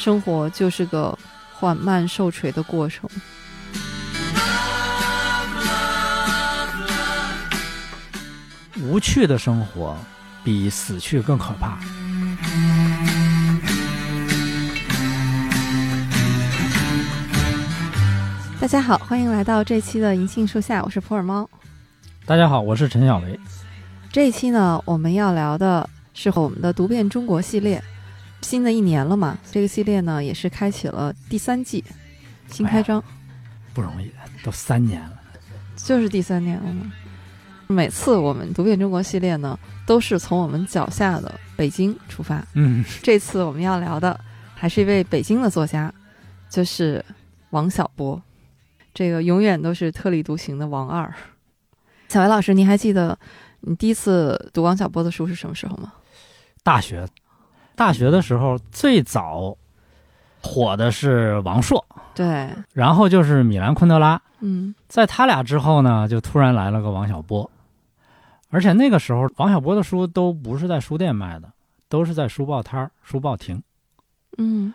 [0.00, 1.16] 生活就是个
[1.52, 3.06] 缓慢受锤的过程。
[8.82, 9.94] 无趣的生活
[10.42, 11.78] 比死去更可怕。
[18.58, 21.46] 大家好，欢迎来到这期的银杏树下，我是普洱猫。
[22.24, 23.38] 大家好，我是陈小雷。
[24.10, 27.84] 这一期呢，我们要聊的是我们的读遍中国系列。
[28.42, 31.84] 新的一年了嘛，这个系列呢也是开启了第三季，
[32.50, 33.02] 新开张。
[33.72, 34.10] 不容易，
[34.42, 35.20] 都三年了，
[35.76, 36.92] 就是第三年了嘛。
[37.68, 42.44] 每次我们读遍中国系列呢，都是从我们脚下的北京出发。
[42.54, 44.18] 嗯，这次我们要聊的
[44.54, 45.92] 还是一位北京的作家，
[46.48, 47.04] 就是
[47.50, 48.20] 王小波。
[48.92, 51.14] 这个永远都是特立独行的王二。
[52.08, 53.16] 小维老师，您还记得
[53.60, 55.92] 你第一次读王小波的书是什么时候吗？
[56.64, 57.06] 大学，
[57.74, 59.56] 大学的时候最早
[60.42, 64.20] 火的是王朔，对，然后就是米兰昆德拉。
[64.40, 67.50] 嗯，在他俩之后呢，就突然来了个王小波。
[68.48, 71.48] 而且那个时候，王小波的书都不是在书店卖的，
[71.88, 73.62] 都是在书报摊儿、书报亭。
[74.38, 74.72] 嗯，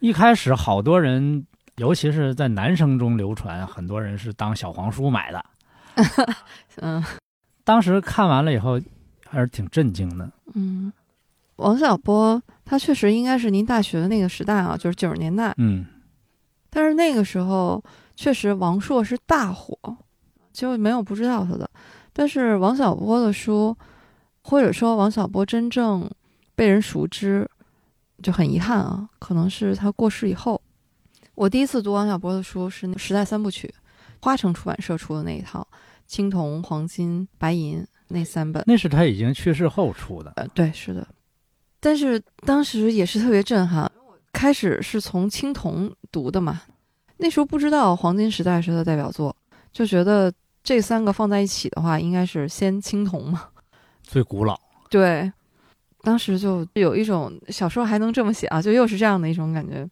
[0.00, 1.46] 一开始好多人，
[1.76, 5.44] 尤其是在男生中流传，很多人是当小黄书买的。
[6.80, 7.04] 嗯
[7.62, 8.80] 当时看完了以后，
[9.28, 10.28] 还是挺震惊的。
[10.54, 10.92] 嗯，
[11.56, 15.54] 王小波他确实应该是您大学的那个时代啊，就是九十年代。
[15.58, 15.84] 嗯，
[16.70, 17.82] 但是那个时候
[18.16, 19.76] 确实王朔是大火，
[20.52, 21.68] 就没有不知道他的。
[22.12, 23.76] 但是王小波的书，
[24.42, 26.10] 或者说王小波真正
[26.54, 27.48] 被人熟知，
[28.22, 30.60] 就很遗憾啊，可能是他过世以后。
[31.34, 33.66] 我第一次读王小波的书是《时代三部曲》，
[34.24, 35.66] 花城出版社出的那一套，
[36.06, 38.62] 青铜、黄金、白银那三本。
[38.66, 40.32] 那是他已经去世后出的。
[40.36, 41.06] 呃，对，是的。
[41.84, 43.90] 但是当时也是特别震撼，
[44.32, 46.62] 开始是从青铜读的嘛，
[47.18, 49.36] 那时候不知道黄金时代是他的代表作，
[49.70, 53.50] 就觉得这三个放在一起的话，应该是先青铜嘛。
[54.02, 54.58] 最古老。
[54.88, 55.30] 对，
[56.00, 59.86] 当时就有一种小说还能这么写啊，就又是这样的一种感觉。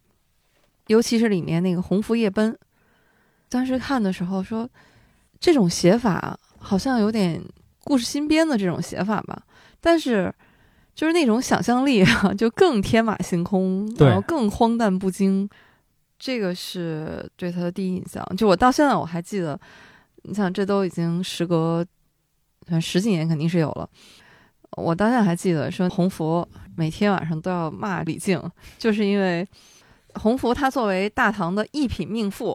[0.86, 2.50] 尤其是里面那个《鸿福夜奔》，
[3.50, 4.66] 当时看的时候说，
[5.38, 7.38] 这种写法好像有点
[7.84, 9.42] 故事新编的这种写法吧，
[9.78, 10.34] 但是
[10.94, 15.48] 就是那种想象力啊， 就更天马行空，然后更荒诞不经。
[16.18, 18.24] 这个是对他的第一印象。
[18.36, 19.58] 就我到现在我还记得，
[20.22, 21.84] 你想这都已经时隔
[22.80, 23.88] 十几年，肯定是有了。
[24.76, 28.40] 我到现在还记得，说洪福每天晚上都要骂李靖，
[28.78, 29.46] 就是因为。
[30.16, 32.54] 洪福他作为大唐的一品命妇，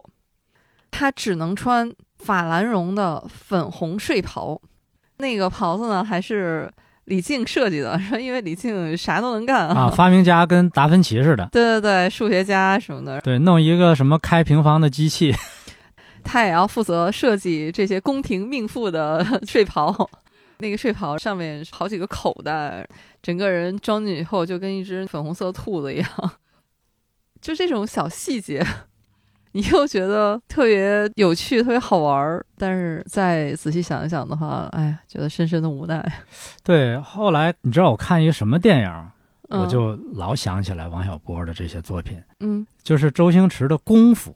[0.92, 4.62] 他只能穿法兰绒的粉红睡袍，
[5.16, 6.72] 那个袍子呢还是
[7.08, 15.34] 李靖设计的， 说因为李靖啥都能干啊，发明家跟达芬奇似的， 对对对，数学家什么的，对，弄一个什么开平方的机器，
[16.22, 20.08] 他也要负责设计这些宫廷命妇的睡袍，
[20.58, 22.86] 那个睡袍上面好几个口袋，
[23.22, 26.08] 整个人装进去以后就跟一只粉红色兔子一样。
[27.40, 28.66] 就这种小细节，
[29.52, 36.04] 你又觉得特别有趣、特别好玩儿，但是再仔细想一想的话，哎呀，觉得深深的无奈。
[36.62, 39.10] 对，后来你知道我看一个什么电影，
[39.48, 44.30] 嗯、我就老想起来王小波的这些作品，嗯，就是周星驰的《功夫》。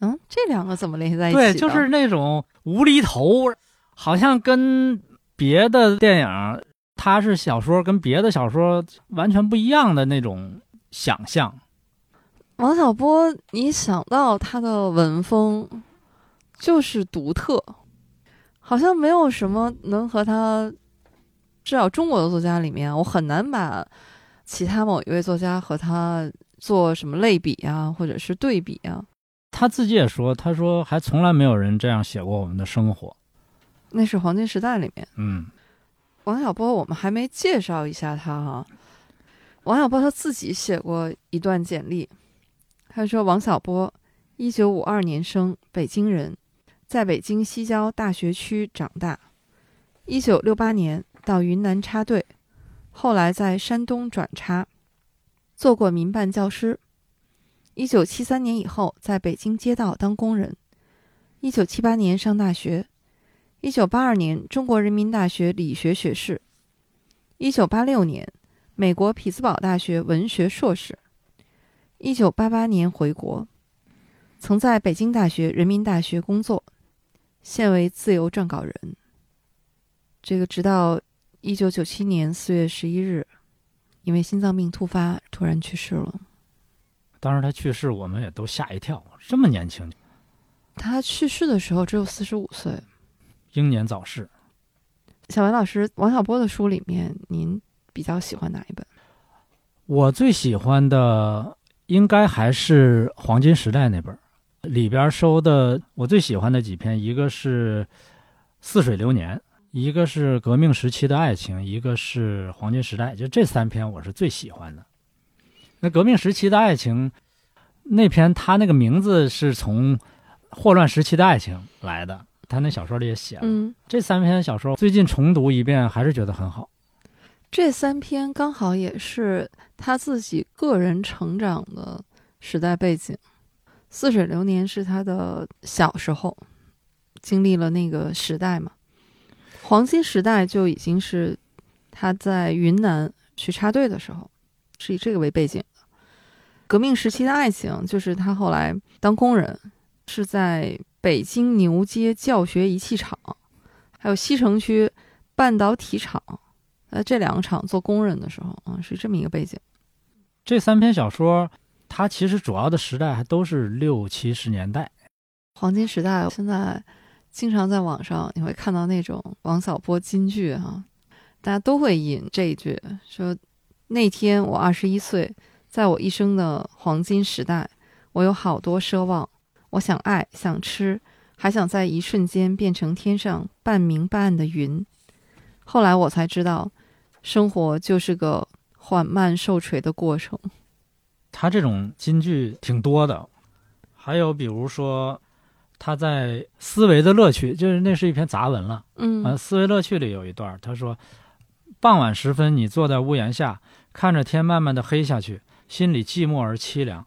[0.00, 1.36] 嗯，这两个怎么联系在一起？
[1.36, 3.52] 对，就是那种无厘头，
[3.94, 5.00] 好像跟
[5.36, 6.62] 别的电影，
[6.96, 10.60] 他是小说跟别的小说完全不一样的那种
[10.90, 11.52] 想象。
[12.56, 15.68] 王小波，你想到他的文风
[16.58, 17.62] 就是独特，
[18.60, 20.72] 好像没有什么能和他，
[21.64, 23.84] 至少中国的作家里面，我很难把
[24.44, 29.04] 其他某一位作家和他做什么类比啊，或者是对比啊。
[29.50, 33.16] 他自己也说，他说还从来没有人这样写过我们的生活。
[33.90, 35.46] 那是黄金时代里面，嗯，
[36.24, 38.66] 王小波，我们还没介绍一下他哈。
[39.64, 42.08] 王小波他自己写过一段简历。
[42.96, 43.92] 他说：“王小波，
[44.36, 46.36] 一九五二年生，北京人，
[46.86, 49.18] 在北京西郊大学区长大。
[50.04, 52.24] 一九六八年到云南插队，
[52.92, 54.64] 后来在山东转插，
[55.56, 56.78] 做过民办教师。
[57.74, 60.56] 一九七三年以后，在北京街道当工人。
[61.40, 62.86] 一九七八年上大学，
[63.60, 66.40] 一九八二年中国人民大学理学学士。
[67.38, 68.32] 一九八六年，
[68.76, 70.96] 美国匹兹堡大学文学硕士。”
[72.04, 73.48] 一九八八年回国，
[74.38, 76.62] 曾在北京大学、人民大学工作，
[77.42, 78.74] 现为自由撰稿人。
[80.20, 81.00] 这个直到
[81.40, 83.26] 一九九七年四月十一日，
[84.02, 86.14] 因为心脏病突发突然去世了。
[87.20, 89.90] 当时他去世，我们也都吓一跳，这么年轻，
[90.74, 92.78] 他去世的时候只有四十五岁。
[93.54, 94.28] 英年早逝。
[95.30, 97.58] 小文老师，王小波的书里面，您
[97.94, 98.86] 比较喜欢哪一本？
[99.86, 101.56] 我最喜欢的
[101.86, 104.16] 应该还是《黄金时代》那本，
[104.62, 107.84] 里边收的我最喜欢的几篇，一个是
[108.60, 109.36] 《似水流年》，
[109.70, 114.84] 一个是革命时期的爱情，一个是《黄金时代》，就这三篇我是最喜欢的。
[115.80, 117.12] 那革命时期的爱情
[117.82, 119.98] 那篇，它那个名字是从
[120.48, 123.42] 霍乱时期的爱情来的，他那小说里也写了。
[123.44, 126.70] 嗯，这三篇小说最近重读一遍，还是觉得很好。
[127.54, 132.04] 这三篇刚好也是他自己个人成长的
[132.40, 133.16] 时代背景。
[133.88, 136.36] 《似水流年》是他的小时候
[137.22, 138.72] 经历了那个时代嘛，
[139.62, 141.38] 《黄金时代》就已经是
[141.92, 144.28] 他在云南去插队的时候，
[144.80, 145.82] 是以这个为背景的。
[146.66, 149.56] 革命时期的爱情，就是他后来当工人，
[150.08, 153.16] 是在北京牛街教学仪器厂，
[153.96, 154.90] 还有西城区
[155.36, 156.20] 半导体厂，
[156.94, 159.58] 在这两个厂做工人的时候啊，是这么一个背景。
[160.44, 161.50] 这三篇小说，
[161.88, 164.90] 它其实主要的时代还都是六七十年代。
[165.54, 166.82] 黄金时代，现在
[167.30, 170.84] 经常在网上你会看到那种王小波金句哈、
[171.40, 173.36] 大家都会引这一句，说
[173.88, 175.34] 那天我二十一岁。
[175.66, 177.68] 在我一生的黄金时代，
[178.12, 179.28] 我有好多奢望，
[179.70, 181.00] 我想爱，想吃，
[181.36, 184.86] 还想在一瞬间变成天上半明半暗的云。
[185.64, 186.70] 后来我才知道，
[187.24, 190.38] 生活就是个缓慢受锤的过程。
[191.32, 193.26] 他这种金句挺多的，
[193.96, 195.20] 还有比如说
[195.78, 198.84] 他在《思维的乐趣》，就是那是一篇杂文了。
[198.96, 200.98] 嗯，呃，《思维乐趣》里有一段，他说
[201.80, 203.58] ：“傍晚时分，你坐在屋檐下，
[203.94, 207.06] 看着天慢慢的黑下去。”心里寂寞而凄凉，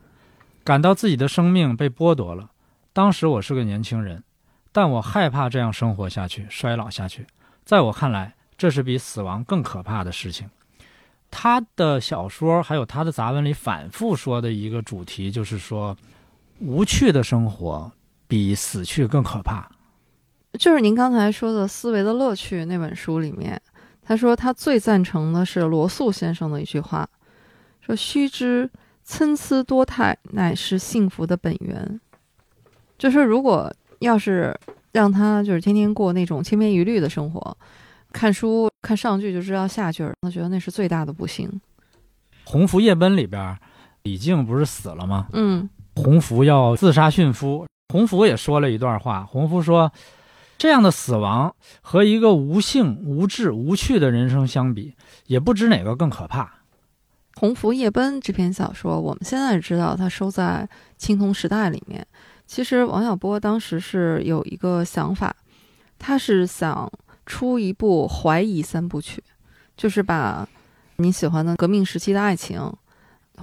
[0.63, 2.49] 感到自己的生命被剥夺了。
[2.91, 4.23] 当时我是个年轻人，
[4.71, 7.27] 但我害怕这样生活下去，衰老下去。
[7.63, 10.49] 在我看来，这是比死亡更可怕的事情。
[11.29, 15.95] 他的小说还有他的杂文里反复说的一个主题，就是说，
[16.59, 17.91] 无趣的生活
[18.27, 19.69] 比死去更可怕。
[20.57, 23.61] 就是您刚才说的《思维的乐趣》那本书里面，
[24.01, 27.07] 他说他最赞成的是罗素先生的一句话。
[27.81, 28.69] 说：“须知
[29.03, 31.99] 参差多态乃是幸福的本源。”
[32.97, 34.57] 就是如果要是
[34.91, 37.57] 让他就是天天过那种千篇一律的生活，
[38.17, 41.47] 看书看上句就知道下句，他觉得那是最大的不幸。
[42.43, 43.55] 《鸿福夜奔》里边，
[44.01, 45.27] 李靖不是死了吗？
[45.33, 49.23] 嗯，鸿福要自杀殉夫，鸿福也说了一段话。
[49.23, 49.91] 鸿福说
[50.57, 54.95] ：“这样的死亡和一个无性、无志、无趣的人生相比，
[55.27, 56.45] 也不知哪个更可怕。”
[57.39, 60.67] 《鸿福夜奔》这篇小说，我们现在知道它收在
[60.97, 62.03] 《青铜时代》里面。
[62.47, 65.35] 其实王小波当时是有一个想法，
[65.99, 66.91] 他是想
[67.27, 69.23] 出一部怀疑三部曲，
[69.75, 70.49] 就是把
[70.95, 72.59] 你喜欢的革命时期的爱情、《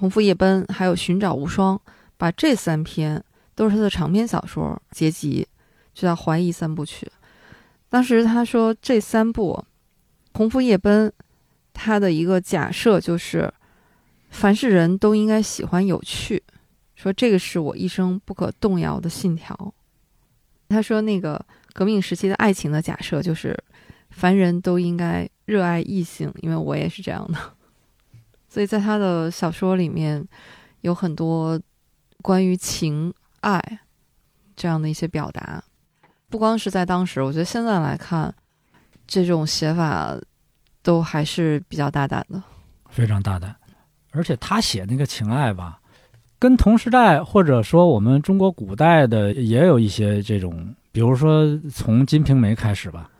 [0.00, 1.76] 鸿福夜奔》还有《寻找无双》，
[2.16, 3.22] 把这三篇
[3.54, 5.46] 都是他的长篇小说结集，
[5.94, 7.06] 就叫怀疑三部曲。
[7.88, 9.64] 当时他说这三部
[10.36, 11.08] 《鸿福夜奔》，
[11.72, 13.54] 他的一个假设就是。
[14.30, 16.42] 凡是人都应该喜欢有趣，
[16.96, 19.72] 说这个是我一生不可动摇的信条。
[20.68, 21.40] 他说，那个
[21.72, 23.56] 革命时期的爱情的假设就是，
[24.14, 27.38] 凡人都应该热爱异性，因为我也是这样的。
[28.48, 30.26] 所以在他的小说里面，
[30.82, 31.60] 有很多
[32.22, 33.60] 关于情爱
[34.54, 35.62] 这样的一些表达。
[36.30, 38.32] 不光是在当时，我觉得现在来看，
[39.06, 40.16] 这种写法
[40.82, 42.42] 都还是比较大胆的，
[42.88, 43.54] 非常大胆。
[44.12, 45.80] 而且他写那个情爱吧，
[46.38, 53.10] 跟同时代或者说我们中国古代的也有一些这种，比如说从《金瓶梅》开始吧，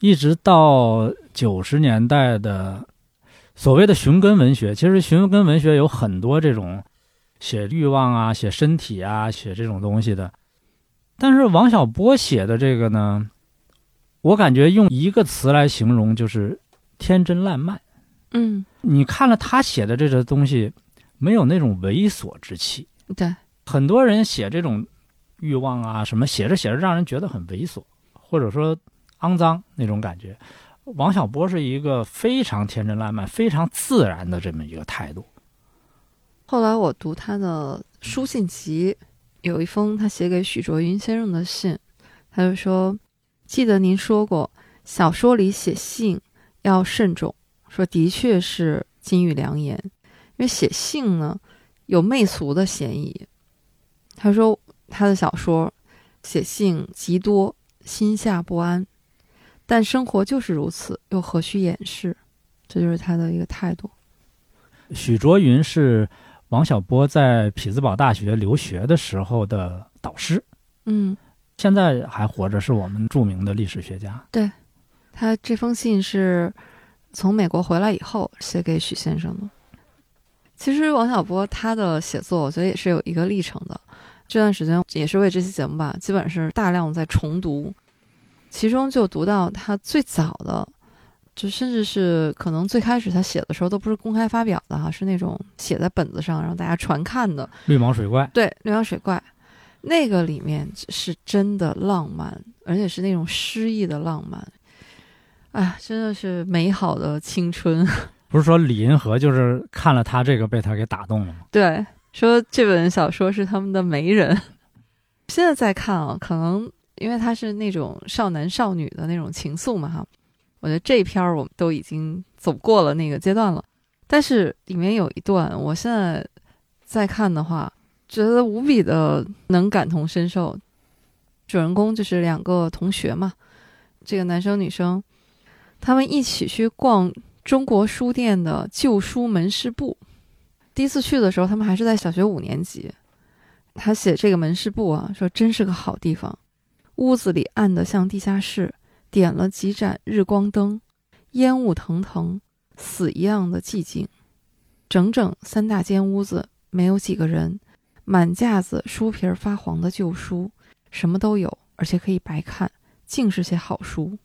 [0.00, 2.86] 一直到九十年代的
[3.54, 4.74] 所谓的寻根文学。
[4.74, 6.82] 其实寻根文学有很多这种
[7.40, 10.32] 写欲望啊、写身体啊、写这种东西的。
[11.18, 13.30] 但是王小波写的这个呢，
[14.20, 16.60] 我感觉用一个词来形容就是
[16.98, 17.80] 天真烂漫。
[18.32, 20.72] 嗯，你看了他写的这些东西，
[21.16, 22.86] 没有那种猥琐之气。
[23.16, 23.34] 对，
[23.64, 24.86] 很多人写这种
[25.40, 28.76] 欲望啊什么，写着写着让人觉得很猥琐，或者说
[29.20, 30.38] 肮脏那种感觉。
[30.84, 35.24] 王小波是一个非常天真烂漫、非常自然的这么一个态度。
[36.46, 38.96] 后来我读他的书信集，
[39.40, 41.76] 有一封他写给许卓云先生的信，
[42.30, 42.96] 他就说
[43.46, 44.48] ：“记得您说过，
[44.84, 46.20] 小说里写信
[46.62, 47.34] 要慎重。”
[47.68, 49.90] 说的确是金玉良言，因
[50.36, 51.36] 为写信呢，
[51.86, 53.26] 有媚俗的嫌疑。
[54.14, 54.56] 他说
[54.86, 55.74] 他的小说
[56.22, 58.86] 写信极多，心下不安，
[59.66, 62.16] 但生活就是如此，又何须掩饰？
[62.68, 63.90] 这就是他的一个态度。
[64.92, 66.08] 许卓云是
[66.48, 70.42] 王小波在匹兹堡大学留学的时候的导师，
[70.84, 71.16] 嗯，
[71.58, 74.24] 现在还活着，是我们著名的历史学家。
[74.30, 74.50] 对
[75.12, 76.52] 他这封信是
[77.12, 79.48] 从美国回来以后写给许先生的。
[80.54, 83.80] 其实王小波他的写作，我觉得也是有一个历程的。
[84.28, 87.72] 这段时间也是为这期节目吧，基本是大量在重读，
[88.56, 90.66] 其中就读到他最早的，
[91.34, 97.46] 就甚至是可能最开始他写的时候都不是公开发表的哈，是那种写在本子上让大家传看的。
[97.66, 99.14] 绿毛水怪，对，《绿毛水怪》
[99.82, 102.34] 那个里面是真的浪漫，
[102.64, 104.42] 而且是那种诗意的浪漫。
[105.52, 107.86] 哎，真的是美好的青春。
[108.28, 111.40] 不是说李银河就是看了他这个被他给打动了吗？
[111.50, 111.84] 对，
[112.14, 114.40] 说这本小说是他们的媒人。
[115.28, 120.06] 现在再看啊，可能因为他是那种少男少女的那种情愫嘛，哈，
[120.60, 123.62] 我觉得这篇我们都已经走过了那个阶段了。
[124.06, 126.24] 但是里面有一段，我现在
[126.84, 127.72] 再看的话，
[128.08, 130.58] 觉得无比的能感同身受。
[131.46, 133.32] 主人公就是两个同学嘛，
[134.04, 135.02] 这个男生女生，
[135.80, 137.12] 他们一起去逛
[137.44, 139.96] 中国书店的旧书门市部。
[140.74, 142.90] 第一次去的时候，他们还是在小学五年级。
[143.74, 146.36] 他写这个门市部啊，说真是个好地方，
[146.96, 148.74] 屋子里暗得像地下室，
[149.10, 150.80] 点了几盏日光灯，
[151.32, 152.40] 烟雾腾腾，
[152.76, 154.08] 死一样的寂静。
[154.88, 157.60] 整整三大间屋子，没有几个人，
[158.04, 160.50] 满架子书皮儿发黄的旧书，
[160.90, 162.70] 什么都有，而且可以白看，
[163.04, 164.16] 尽是些好书。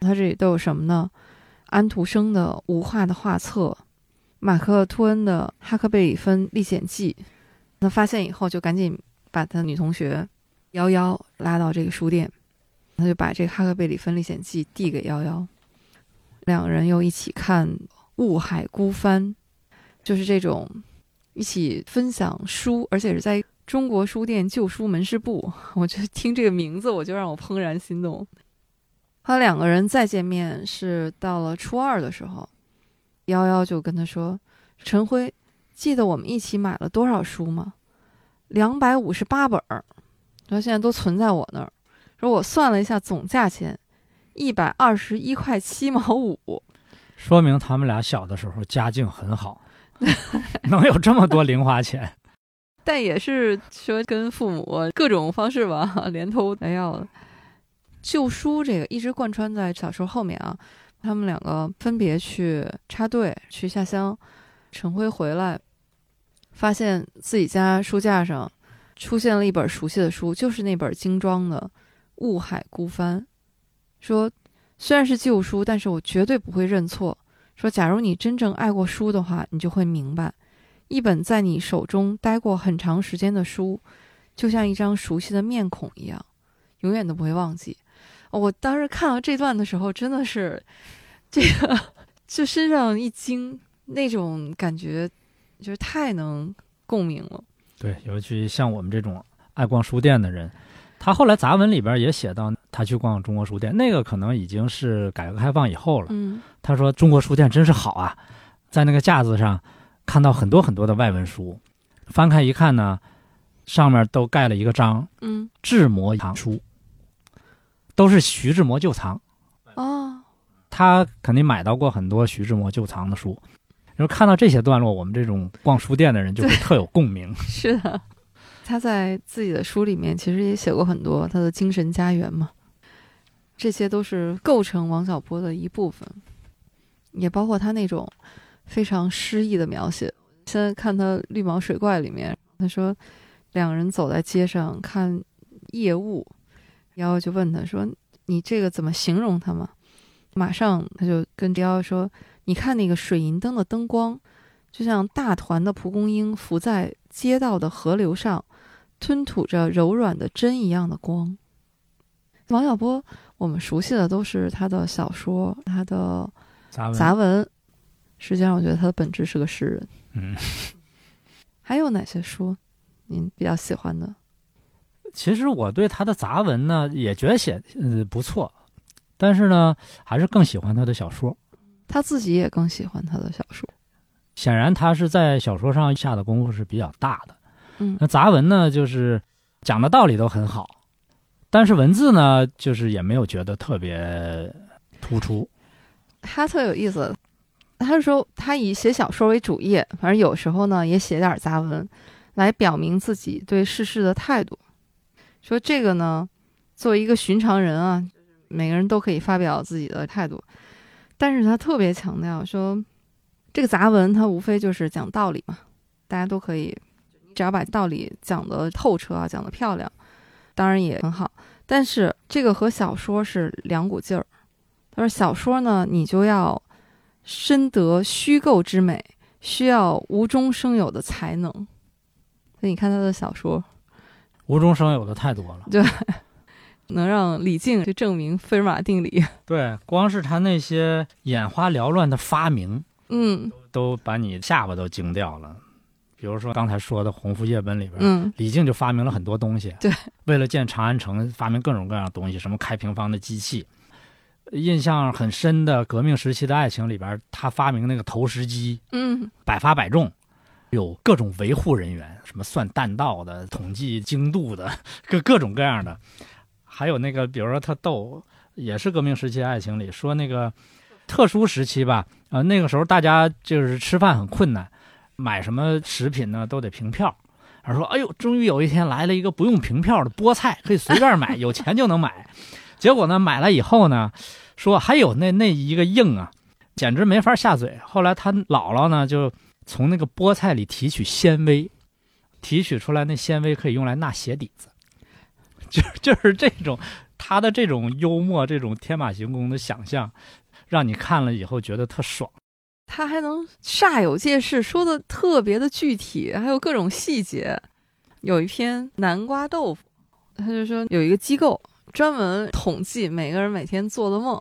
[0.00, 1.10] 他这里都有什么呢？
[1.66, 3.76] 安徒生的无画的画册，
[4.40, 7.16] 马克吐温的《哈克贝里芬历险记》。
[7.78, 8.98] 那发现以后，就赶紧
[9.30, 10.28] 把他女同学
[10.74, 12.28] 幺幺拉到这个书店，
[12.96, 15.46] 他就把这个《哈克贝里芬历险记》递给幺幺，
[16.46, 17.68] 两个人又一起看
[18.16, 19.22] 《雾海孤帆》，
[20.02, 20.68] 就是这种
[21.34, 25.52] 一起分享书，而且是在中国书店旧书门市部。
[25.74, 28.26] 我就听这个名字，我就让我怦然心动。
[29.22, 32.48] 后来两个人再见面是到了初二的时候，
[33.26, 34.38] 幺幺就跟他说
[34.82, 35.32] ：“陈辉。”
[35.72, 37.74] 记得我们一起买了多少书吗？
[38.48, 39.84] 两百五十八本儿，
[40.48, 41.72] 说现在都存在我那儿。
[42.18, 43.78] 说我算了一下总价钱，
[44.34, 46.62] 一百二十一块七毛五。
[47.16, 49.60] 说明他们俩小的时候家境很好，
[50.64, 52.12] 能有这么多零花钱。
[52.84, 57.06] 但也是说跟父母各种方式吧，连偷带要的。
[58.02, 60.56] 旧书这个一直贯穿在小说后面啊。
[61.02, 64.16] 他们两个分别去插队去下乡。
[64.72, 65.58] 陈辉回来，
[66.52, 68.50] 发现自己家书架上
[68.96, 71.70] 出现了一本熟悉的书，就是那本精装的
[72.16, 73.20] 《雾海孤帆》。
[74.00, 74.30] 说
[74.78, 77.16] 虽然是旧书，但是我绝对不会认错。
[77.56, 80.32] 说假如你真正爱过书的话，你就会明白，
[80.88, 83.80] 一本在你手中待过很长时间的书，
[84.36, 86.24] 就像一张熟悉的面孔一样，
[86.80, 87.76] 永远都不会忘记。
[88.30, 90.62] 我当时看到这段的时候，真的是
[91.30, 91.78] 这个
[92.26, 93.60] 就身上一惊。
[93.86, 95.06] 那种感觉，
[95.60, 96.54] 就是太能
[96.86, 97.44] 共鸣了。
[97.84, 99.22] 对，尤其像我们这种
[99.52, 100.50] 爱逛书店的人，
[100.98, 106.06] 他后来杂文里边也写到，他去逛中国书店，那个可能已经是改革开放以后了。
[106.08, 108.16] 嗯，他说中国书店真是好啊，
[108.70, 109.60] 在那个架子上
[110.06, 111.60] 看到很多很多的外文书，
[112.06, 112.98] 翻开一看呢，
[113.66, 116.62] 上面都盖了一个章，嗯，志摩藏书，
[117.94, 119.20] 都是徐志摩旧藏。
[119.74, 120.22] 哦，
[120.70, 123.38] 他肯定买到过很多徐志摩旧藏的书。
[123.96, 127.32] 然后看到这些段落，我们这种逛书店的人就会特有共鸣。
[127.46, 128.00] 是的，
[128.64, 132.50] 他在自己的书里面其实也写过很多他的精神家园嘛，
[133.56, 136.08] 这些都是构成王小波的一部分，
[137.12, 138.04] 也包括他那种
[138.64, 140.12] 非常诗意的描写。
[140.46, 142.92] 现在看他《绿毛水怪》里面，他说
[143.52, 145.22] 两个人走在街上看
[145.70, 146.26] 夜雾，
[146.94, 147.86] 然后就问他说
[148.26, 149.68] ：“你这个怎么形容他嘛？”
[150.34, 152.10] 马上他就跟迪奥说。
[152.44, 154.18] 你看那个水银灯的灯光，
[154.70, 158.44] 就像大团的蒲公英浮在街道的河流上，
[159.00, 161.36] 吞吐着柔软的针一样的光。
[162.48, 163.02] 王小波，
[163.38, 166.30] 我们熟悉的都是他的小说，他的
[166.70, 166.94] 杂文。
[166.94, 167.48] 杂文。
[168.18, 169.88] 实际上，我觉得他的本质是个诗人。
[170.12, 170.36] 嗯。
[171.62, 172.54] 还有哪些书
[173.06, 174.14] 您比较喜欢的？
[175.14, 178.52] 其实我对他的杂文呢，也觉得写嗯不错，
[179.16, 179.74] 但是呢，
[180.04, 181.34] 还是更喜欢他的小说。
[181.94, 183.68] 他自己也更喜欢他的小说，
[184.34, 187.36] 显然他是在小说上下的功夫是比较大的。
[187.78, 189.22] 嗯那杂文呢，就是
[189.62, 190.68] 讲的道理都很好，
[191.50, 194.52] 但是文字呢，就是也没有觉得特别
[195.00, 195.48] 突出。
[196.20, 197.14] 他特有意思，
[197.78, 201.88] 他是说他以写小说为主业，反正有时候呢也写点杂文，
[202.34, 204.58] 来表明自己对世事的态度。
[205.42, 206.28] 说这个呢，
[206.74, 208.04] 作为一个寻常人啊，
[208.48, 210.42] 每个人都可以发表自己的态度，
[211.16, 212.82] 但是他特别强调说，
[213.52, 215.58] 这个杂文它无非就是讲道理嘛，
[216.08, 216.76] 大家都可以，
[217.34, 219.90] 只要把道理讲得透彻啊，讲得漂亮，
[220.54, 221.30] 当然也很好。
[221.66, 224.26] 但是这个和小说是两股劲儿。
[224.96, 226.60] 他说：“小说呢，你就要
[227.24, 229.04] 深得虚构之美，
[229.40, 231.50] 需要无中生有的才能。
[232.60, 233.64] 所以你看他的小说，
[234.46, 235.64] 无中生有的太多了。
[236.88, 239.24] 能让李靖去证明费尔马定理。
[239.46, 245.56] 对，光是他那些眼花缭乱的发明，嗯都把你下巴都惊掉了。
[246.16, 249.74] 比如说刚才说的《鸿福夜奔》里边，嗯李靖就发明了很多东西。
[249.78, 249.92] 对，
[250.24, 253.66] 为了建长安城，发明各种各样的东西，什么开平方的机器。
[254.52, 260.10] 印象很深的革命时期的爱情里边，他发明那个投石机，嗯百发百中，
[260.70, 264.70] 有各种维护人员，什么算弹道的、统计精度的，
[265.06, 265.98] 各各种各样的。
[266.76, 268.20] 还有那个，比如说他逗，
[268.56, 270.52] 也是革命时期爱情里说那个
[271.06, 274.68] 特殊时期吧，呃，那个时候大家就是吃饭很困难，
[275.14, 277.16] 买什么食品呢都得凭票。
[277.62, 282.26] 而说，哎呦，终于有一天来了一个不用凭票的菠菜，可以随便买，有钱就能买。
[282.76, 284.10] 结果呢，买了以后呢，
[284.56, 286.30] 说还有那那一个硬啊，
[286.74, 287.78] 简直没法下嘴。
[287.84, 289.32] 后来他姥姥呢，就
[289.64, 291.70] 从那个菠菜里提取纤维，
[292.42, 294.68] 提取出来那纤维可以用来纳鞋底子，
[295.68, 296.78] 就就是这种
[297.18, 300.10] 他的这种幽默，这种天马行空的想象，
[300.68, 302.30] 让你看了以后觉得特爽。
[302.86, 307.60] 他还能煞有介事，说的特别的具体，还有各种细节。
[308.20, 309.82] 有一篇南瓜豆腐，
[310.36, 311.60] 他就说有一个机构
[311.92, 314.40] 专门统计每个人每天做的梦，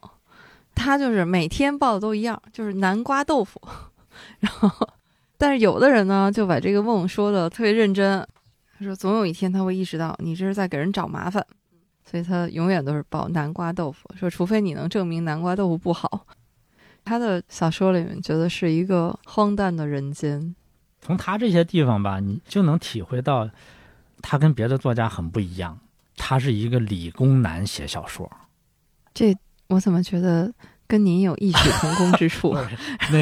[0.76, 3.62] 他就是每天报的都一样，就是南瓜豆腐。
[4.40, 4.88] 然后，
[5.38, 8.26] 但是有的人呢，就把这个梦说的特别认真，
[8.84, 11.46] 他说总有一天他会意识到你这是在给人找麻烦，
[12.04, 16.28] 所以他永远都是报南瓜豆腐，说除非你能证明南瓜豆腐不好。
[17.06, 20.54] 他的小说里面觉得是一个荒诞的人间，
[21.02, 23.50] 从他这些地方吧，你就能体会到
[24.22, 25.80] 他跟别的作家很不一样。
[26.16, 28.30] 他是一个理工男写小说，
[29.14, 29.36] 这
[29.68, 30.54] 我怎么觉得
[30.88, 32.56] 跟您有异曲同工之处？
[33.12, 33.20] 那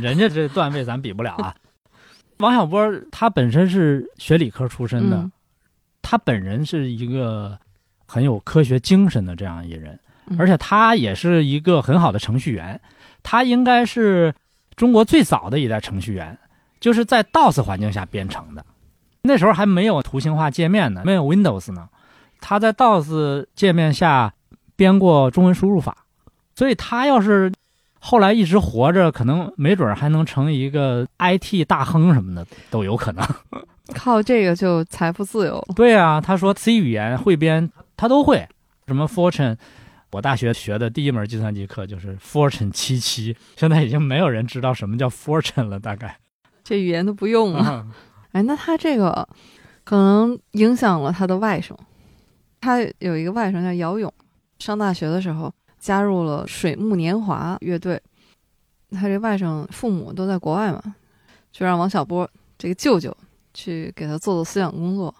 [0.00, 1.54] 人家这段位咱比不了啊。
[2.42, 5.32] 王小波他本身是学理科出身的，嗯
[6.02, 7.56] 他本人是一个
[8.06, 12.78] 很有科学精神的这样一人，嗯而且他也是一个很好的程序员。
[13.22, 14.34] 他应该是
[14.74, 16.36] 中国最早的一代程序员，
[16.80, 18.66] 就是在 DOS 环境下编程的。
[19.22, 21.88] 那时候还没有图形化界面呢，没有 Windows 呢。
[22.40, 24.34] 他在 DOS 界面下
[24.74, 25.96] 编过中文输入法，
[26.56, 27.52] 所以他要是
[28.04, 33.24] 后来一直活着，可能没准儿还能成一个 IT 大亨什么的都有可能。
[33.94, 35.64] 靠这个就财富自由。
[35.76, 38.44] 对啊，他说 C 语言汇编他都会，
[38.88, 39.56] 什么 Fortune，
[40.10, 46.18] 我大学学的第一门计算机课就是 Fortune 七七，现在已经没有人知道什么叫 Fortune 了，大概。
[46.64, 47.86] 这语言都不用了。
[48.32, 49.28] 哎，那他这个
[49.84, 51.76] 可能影响了他的外甥。
[52.60, 54.12] 他有一个外甥叫姚勇，
[54.58, 55.52] 上大学的时候
[55.82, 58.00] 加入了水木年华乐队。
[58.92, 60.94] 他这外甥父母都在国外嘛，
[61.50, 63.14] 就让王小波这个舅舅
[63.52, 65.12] 去给他做做思想工作。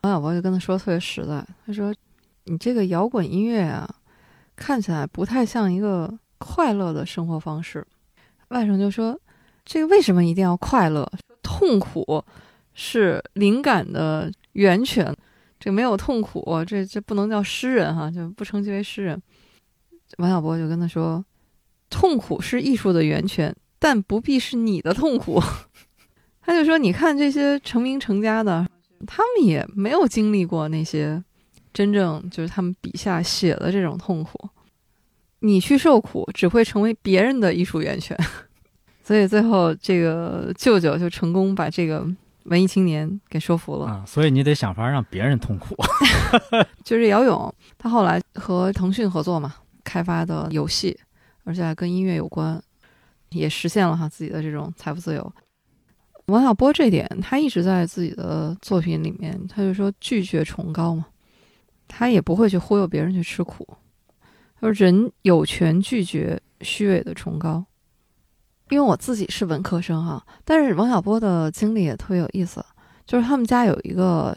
[0.00, 1.94] 王小波就跟他说特别实在，他说
[2.44, 3.88] ：“你这个摇滚音乐啊，
[4.56, 7.86] 看起来不太像一个快乐的生活方式。”
[8.48, 9.18] 外甥就说
[9.64, 11.08] ：“这个为什么一定要快乐？
[11.42, 12.24] 痛苦
[12.72, 15.14] 是灵感的源泉。
[15.60, 19.22] 这没有痛苦，这这不能叫诗人哈，就不称其为诗人。”
[20.18, 21.24] 王小波就跟他说
[21.90, 25.42] ：“痛苦是艺术的源泉，但不必是你的痛苦。
[26.40, 28.66] ”他就说：“你看这些成名成家的，
[29.06, 31.22] 他们也没有经历过那些
[31.72, 34.48] 真正就是他们笔下写的这种痛苦。
[35.40, 38.18] 你去受苦，只会成为别人的艺术源泉。
[39.02, 42.06] ”所以最后，这个舅舅就成功把这个
[42.44, 43.86] 文艺青年给说服了。
[43.86, 45.76] 啊，所以你得想法让别人痛苦。
[46.82, 50.98] 就是姚勇，他后来和腾讯合作嘛，开发的游戏，
[51.44, 52.60] 而且还跟音乐有关，
[53.28, 55.32] 也实现了哈自己的这种财富自由。
[56.26, 61.06] 王小波这点，他一直在自己的作品里面，他就说拒绝崇高嘛，
[61.86, 63.68] 他也不会去忽悠别人去吃苦。
[64.58, 67.64] 他说人有权拒绝虚伪的崇高。
[68.70, 72.64] 因为我自己是文科生哈，但是王小波的经历也特别有意思，
[73.06, 74.34] 就是他们家有一个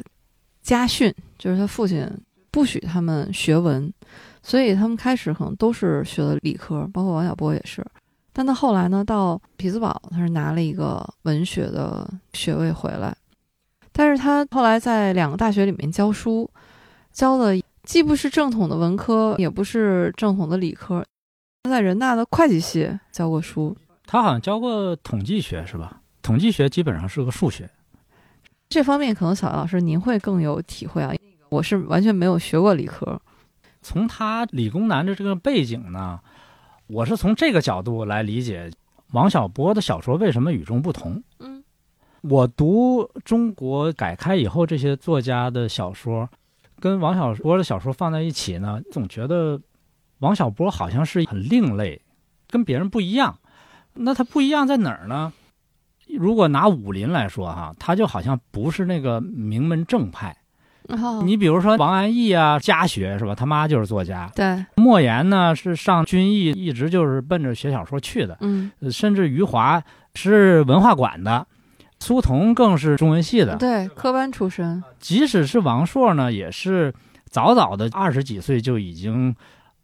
[0.62, 2.05] 家训，就是他父亲
[2.51, 3.91] 不许他们学文，
[4.47, 7.86] 所以他们开始可能都是学的理科，包括王小波也是。
[8.31, 13.13] 但到后来呢，到匹兹堡，他是拿了一个文学的学位回来，
[13.91, 16.49] 但是他后来在两个大学里面教书，
[17.12, 21.03] 教的既不是正统的文科，也不是正统的理科，
[21.63, 23.75] 他在人大的会计系教过书。
[24.05, 25.99] 他好像教过统计学是吧？
[26.21, 27.69] 统计学基本上是个数学。
[28.69, 31.13] 这方面可能小杨老师您会更有体会啊，
[31.49, 33.19] 我是完全没有学过理科。
[33.88, 36.19] 从他理工男的这个背景呢，
[36.88, 38.69] 我是从这个角度来理解
[39.13, 41.23] 王小波的小说为什么与众不同。
[41.39, 41.63] 嗯，
[42.19, 46.30] 我读中国改开以后这些作家的小说，
[46.82, 49.58] 跟王小波的小说放在一起呢，总觉得
[50.19, 52.02] 王小波好像是很另类，
[52.50, 53.39] 跟别人不一样。
[53.93, 55.32] 那他不一样在哪儿呢？
[56.10, 60.36] 如果拿武林来说，哈，他就好像不是那个名门正派。
[61.23, 63.36] 你比如说王安忆啊，家学是吧？
[63.36, 64.32] 他妈就是作家。
[64.36, 64.65] 对。
[64.76, 68.38] 莫言呢是上军艺，一直就是奔着写小说去的。
[68.41, 68.71] 嗯。
[68.91, 69.82] 甚至余华
[70.15, 71.45] 是文化馆的，
[72.00, 73.56] 苏童更是中文系的。
[73.58, 74.84] 对，科班出身。
[75.00, 76.93] 即使是王朔呢，也是
[77.30, 79.36] 早早的二十几岁就已经。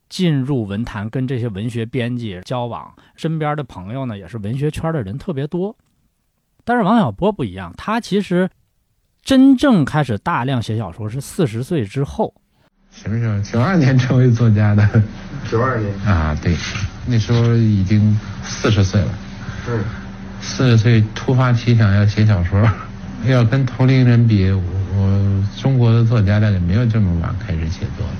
[0.09, 5.75] 进入文坛，跟这些文学编辑交往，身边的朋友呢也是文学圈的人特别多。
[6.63, 8.47] 但是王小波不一样，他其实
[9.23, 12.33] 真正开始大量写小说是四十岁之后。
[12.91, 13.41] 什么时候？
[13.41, 14.87] 九二年成为作家的。
[15.49, 16.55] 九二年啊，对，
[17.07, 19.17] 那时候已经四十岁了。
[19.69, 19.83] 嗯。
[20.41, 22.69] 四十岁突发奇想要写小说，
[23.25, 28.13] 要跟同龄人比，我中国的作家大概没有这么晚开始写作的。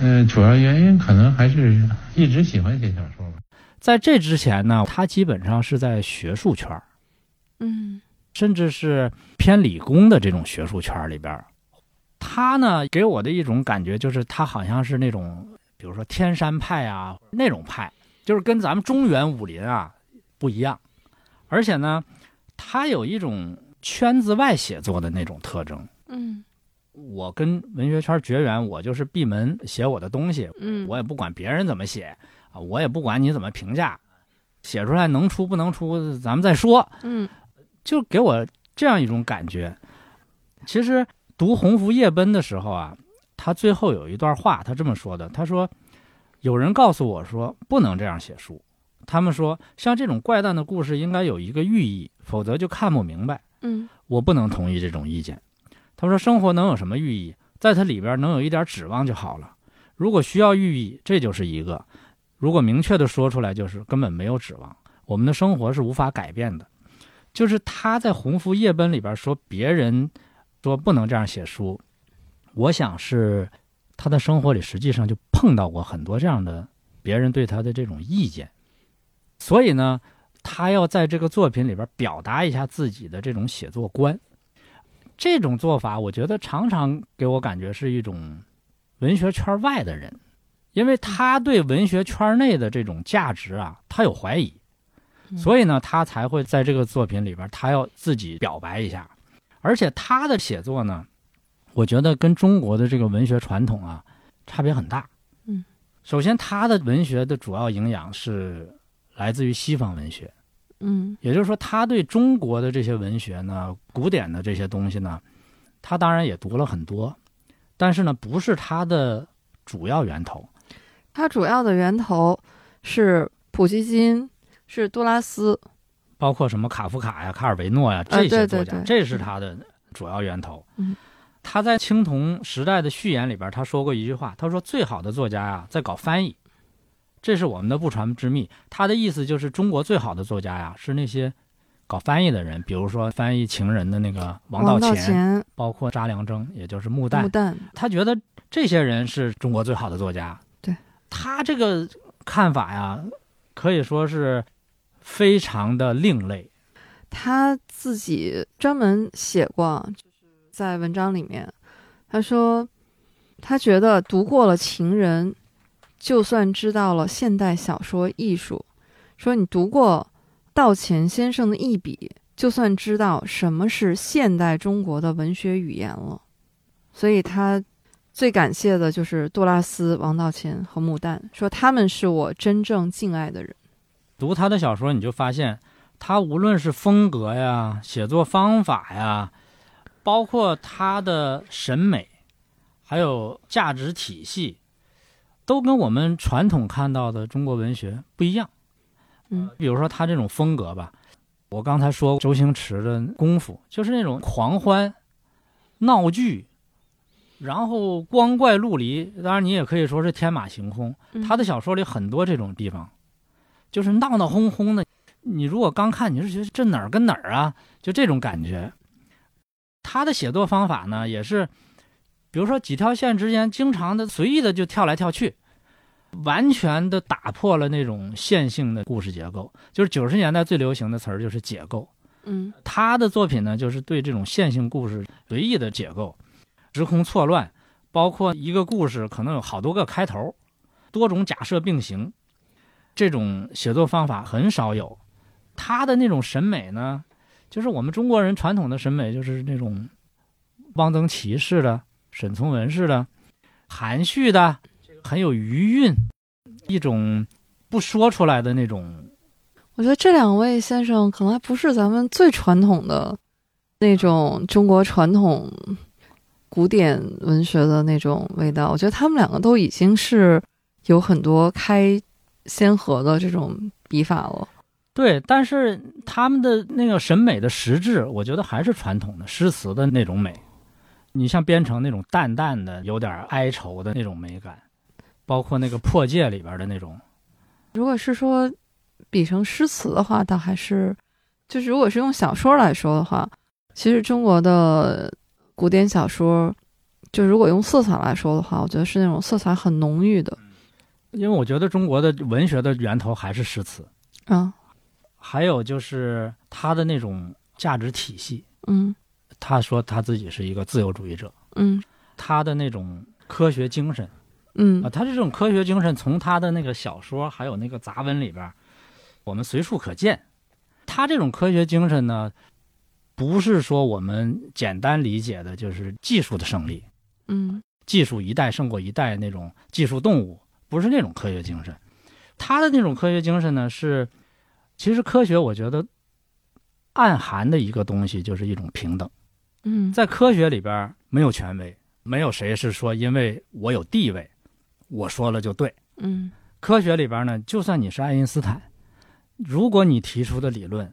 [0.00, 1.80] 嗯，主要原因可能还是
[2.16, 3.38] 一直喜欢写小说吧。
[3.78, 6.68] 在这之前呢，他基本上是在学术圈
[7.60, 8.00] 嗯，
[8.38, 11.44] 甚至是偏理工的这种学术圈里边
[12.20, 15.44] 他呢，给我的一种感觉就是他好像是那种，
[15.76, 17.92] 比如说天山派啊那种派，
[18.24, 19.92] 就是跟咱们中原武林啊
[20.38, 20.78] 不一样。
[21.48, 22.04] 而且呢，
[22.56, 25.88] 他有一种圈子外写作的那种特征。
[26.06, 26.44] 嗯。
[26.92, 32.16] 我跟文学圈绝缘，我就是闭门写我的东西，嗯，我也不管别人怎么写
[32.52, 33.98] 啊，我也不管你怎么评价，
[34.62, 37.28] 写出来能出不能出，咱们再说，嗯，
[37.88, 38.46] 就给我
[38.76, 39.74] 这样一种感觉。
[40.66, 41.06] 其实
[41.38, 42.94] 读《鸿福夜奔》的时候啊，
[43.34, 45.66] 他最后有一段话，他这么说的：“他说，
[46.42, 48.60] 有人告诉我说不能这样写书，
[49.06, 55.40] 他们说像这种怪诞的故事应该有一个寓意，否则就看不明白。”嗯，我不能同意这种意见。
[55.96, 57.34] 他说：“生活能有什么寓意？
[57.58, 59.54] 在它里边能有一点指望就好了。
[59.96, 61.82] 如果需要寓意，这就是一个；
[62.36, 64.76] 如果明确的说出来，就是根本没有指望。
[65.06, 66.66] 我们的生活是无法改变的。
[67.38, 70.10] 就是他在《鸿福夜奔》里边说别人
[70.60, 71.80] 说不能这样写书，
[72.54, 73.48] 我想是
[73.96, 76.66] 他的生活里实际上就碰到过很多这样的
[77.00, 78.50] 别人对他的这种意见，
[79.38, 80.00] 所以呢，
[80.42, 84.18] 他要在这个作品里边表达一下自己的这种写作观。”
[85.16, 88.36] 这种做法，我觉得常常给我感觉是一种
[88.98, 90.12] 文学圈外的人，
[90.72, 94.57] 因为他对文学圈内的这种价值啊，他有怀疑，
[95.36, 99.08] 所以呢，他才会在这个作品里边，他要自己表白一下。
[99.60, 101.04] 而且他的写作呢，
[101.74, 104.04] 我觉得跟中国的这个文学传统啊
[104.46, 105.06] 差别很大。
[105.46, 105.64] 嗯，
[106.04, 108.72] 首先，他的文学的主要营养是
[109.16, 110.32] 来自于西方文学。
[110.80, 115.20] 嗯，也就是说，他对中国的这些文学呢，古典的这些东西呢，
[115.82, 117.14] 他当然也读了很多，
[117.76, 119.26] 但是呢，不是他的
[119.66, 120.48] 主要源头。
[121.12, 122.38] 他主要的源头
[122.84, 124.30] 是普希金，
[124.68, 125.58] 是杜拉斯，
[126.16, 129.56] 包括什么卡夫卡呀、卡尔维诺呀这些作家，这是他的
[129.92, 130.64] 主要源头。
[130.76, 130.94] 嗯，
[131.42, 136.36] 他在青铜时代的序言里边，他说过一句话，他说：“最好的作家呀，在搞翻译。”
[137.20, 138.48] 这是我们的不传之秘。
[138.70, 141.32] 他的意思就是，中国最好的作家呀，是那些
[141.86, 147.22] 搞翻译的人，比如说翻译《情人》的那个王道乾，包括查良铮，也就是穆旦。
[147.22, 148.16] 穆旦，他觉得
[148.50, 150.38] 这些人是中国最好的作家。
[150.60, 150.76] 对
[151.10, 151.88] 他这个
[152.24, 153.02] 看法呀，
[153.54, 154.44] 可以说是
[155.08, 156.50] 非常的另类。
[157.08, 159.88] 他自己专门写过，
[160.50, 161.50] 在文章里面，
[162.10, 162.68] 他说
[163.40, 165.32] 他觉得读过了《情人》。
[165.98, 168.64] 就算知道了现代小说艺术，
[169.16, 170.06] 说你读过
[170.54, 176.22] 道乾先生的一笔，就算知道什么是现代中国的文学语言了。
[176.92, 177.60] 所以他
[178.12, 183.52] 最感谢的就是杜拉斯、王道乾和穆旦，说他们是我真正敬爱的人。
[184.18, 185.60] 读他的小说，你就发现
[186.00, 189.30] 他无论是风格呀、写作方法呀，
[190.02, 192.08] 包括他的审美，
[192.84, 194.58] 还有价值体系，
[195.46, 198.50] 都跟我们传统看到的中国文学不一样。
[199.30, 200.92] 嗯比如说他这种风格吧，
[201.50, 204.92] 我刚才说周星驰的功夫，就是那种狂欢、
[205.78, 206.48] 闹剧，
[207.38, 209.04] 然后光怪陆离。
[209.22, 210.92] 当然，你也可以说是天马行空。
[211.12, 212.90] 嗯他的小说里很多这种地方，
[213.70, 214.84] 就是闹闹哄哄的。
[215.22, 217.54] 你如果刚看，你是觉得这哪儿跟哪儿啊？
[217.82, 218.72] 就这种感觉。
[219.82, 221.48] 他的写作方法呢，也是，
[222.30, 225.34] 比如说几条线之间经常的随意的就跳来跳去，
[226.24, 229.52] 完全的打破了那种线性的故事结构。
[229.72, 231.88] 就是九十年代最流行的词儿就是解构。
[232.24, 236.16] 嗯他的作品呢，就是对这种线性故事随意的解构，
[236.74, 237.50] 时空错乱，
[237.90, 240.34] 包括一个故事可能有好多个开头，
[240.92, 242.12] 多种假设并行，
[242.98, 244.98] 这种写作方法很少有。
[245.54, 247.04] 他的那种审美呢，
[247.48, 249.88] 就是我们中国人传统的审美，就是那种
[250.74, 251.80] 汪曾祺式的、
[252.10, 253.06] 沈从文式的、
[253.68, 254.58] 含蓄的、
[255.04, 255.94] 很有余韵，
[256.66, 257.24] 一种
[257.68, 258.92] 不说出来的那种
[259.76, 263.16] 我觉得这两位先生可能还不是咱们最传统的
[263.78, 265.48] 那种中国传统
[266.48, 268.72] 古典文学的那种味道。
[268.72, 270.42] 我觉得他们两个都已经是
[270.86, 272.00] 有很多开
[272.48, 274.48] 先河的这种笔法了。
[274.92, 280.34] 对，但是他们的那个审美的实质，我觉得还是传统的诗词的那种美。
[281.12, 284.60] 你像编程那种淡淡的、有点哀愁的那种美感，
[285.24, 286.98] 包括那个《破戒》里边的那种，
[287.74, 288.50] 如果是说
[289.08, 290.96] 比成诗词的话，倒还是
[291.48, 293.28] 就是如果是用小说来说的话，
[293.74, 295.12] 其实中国的
[295.54, 296.54] 古典小说，
[297.10, 300.36] 就如果用色彩来说的话，我觉得是那种色彩很浓郁的。
[301.12, 303.86] 因为我觉得中国的文学的源头还是诗词，
[304.26, 304.52] 啊，
[305.16, 308.44] 还有就是他的那种价值体系。
[308.66, 308.94] 嗯
[309.40, 311.82] 他说他自己是一个自由主义者，嗯
[312.16, 314.08] 他的那种科学精神
[314.54, 318.52] 嗯啊，他这种科学精神从他的那个小说还有那个杂文里边，
[319.24, 320.20] 我们随处可见。
[320.86, 322.32] 他这种科学精神呢，
[323.14, 326.82] 不是说我们简单理解的就是技术的胜利，
[327.28, 331.74] 嗯技术一代胜过一代那种技术动物，不是那种科学精神。
[332.36, 334.08] 他的那种科学精神呢，是
[334.76, 335.84] 其实科学我觉得
[336.92, 339.08] 暗含的一个东西就是一种平等。
[339.64, 344.30] 嗯，在科学里边没有权威，没有谁是说因为我有地位，
[344.88, 345.74] 我说了就对。
[345.96, 348.62] 嗯科学里边呢，就算你是爱因斯坦，
[349.36, 350.92] 如果你提出的理论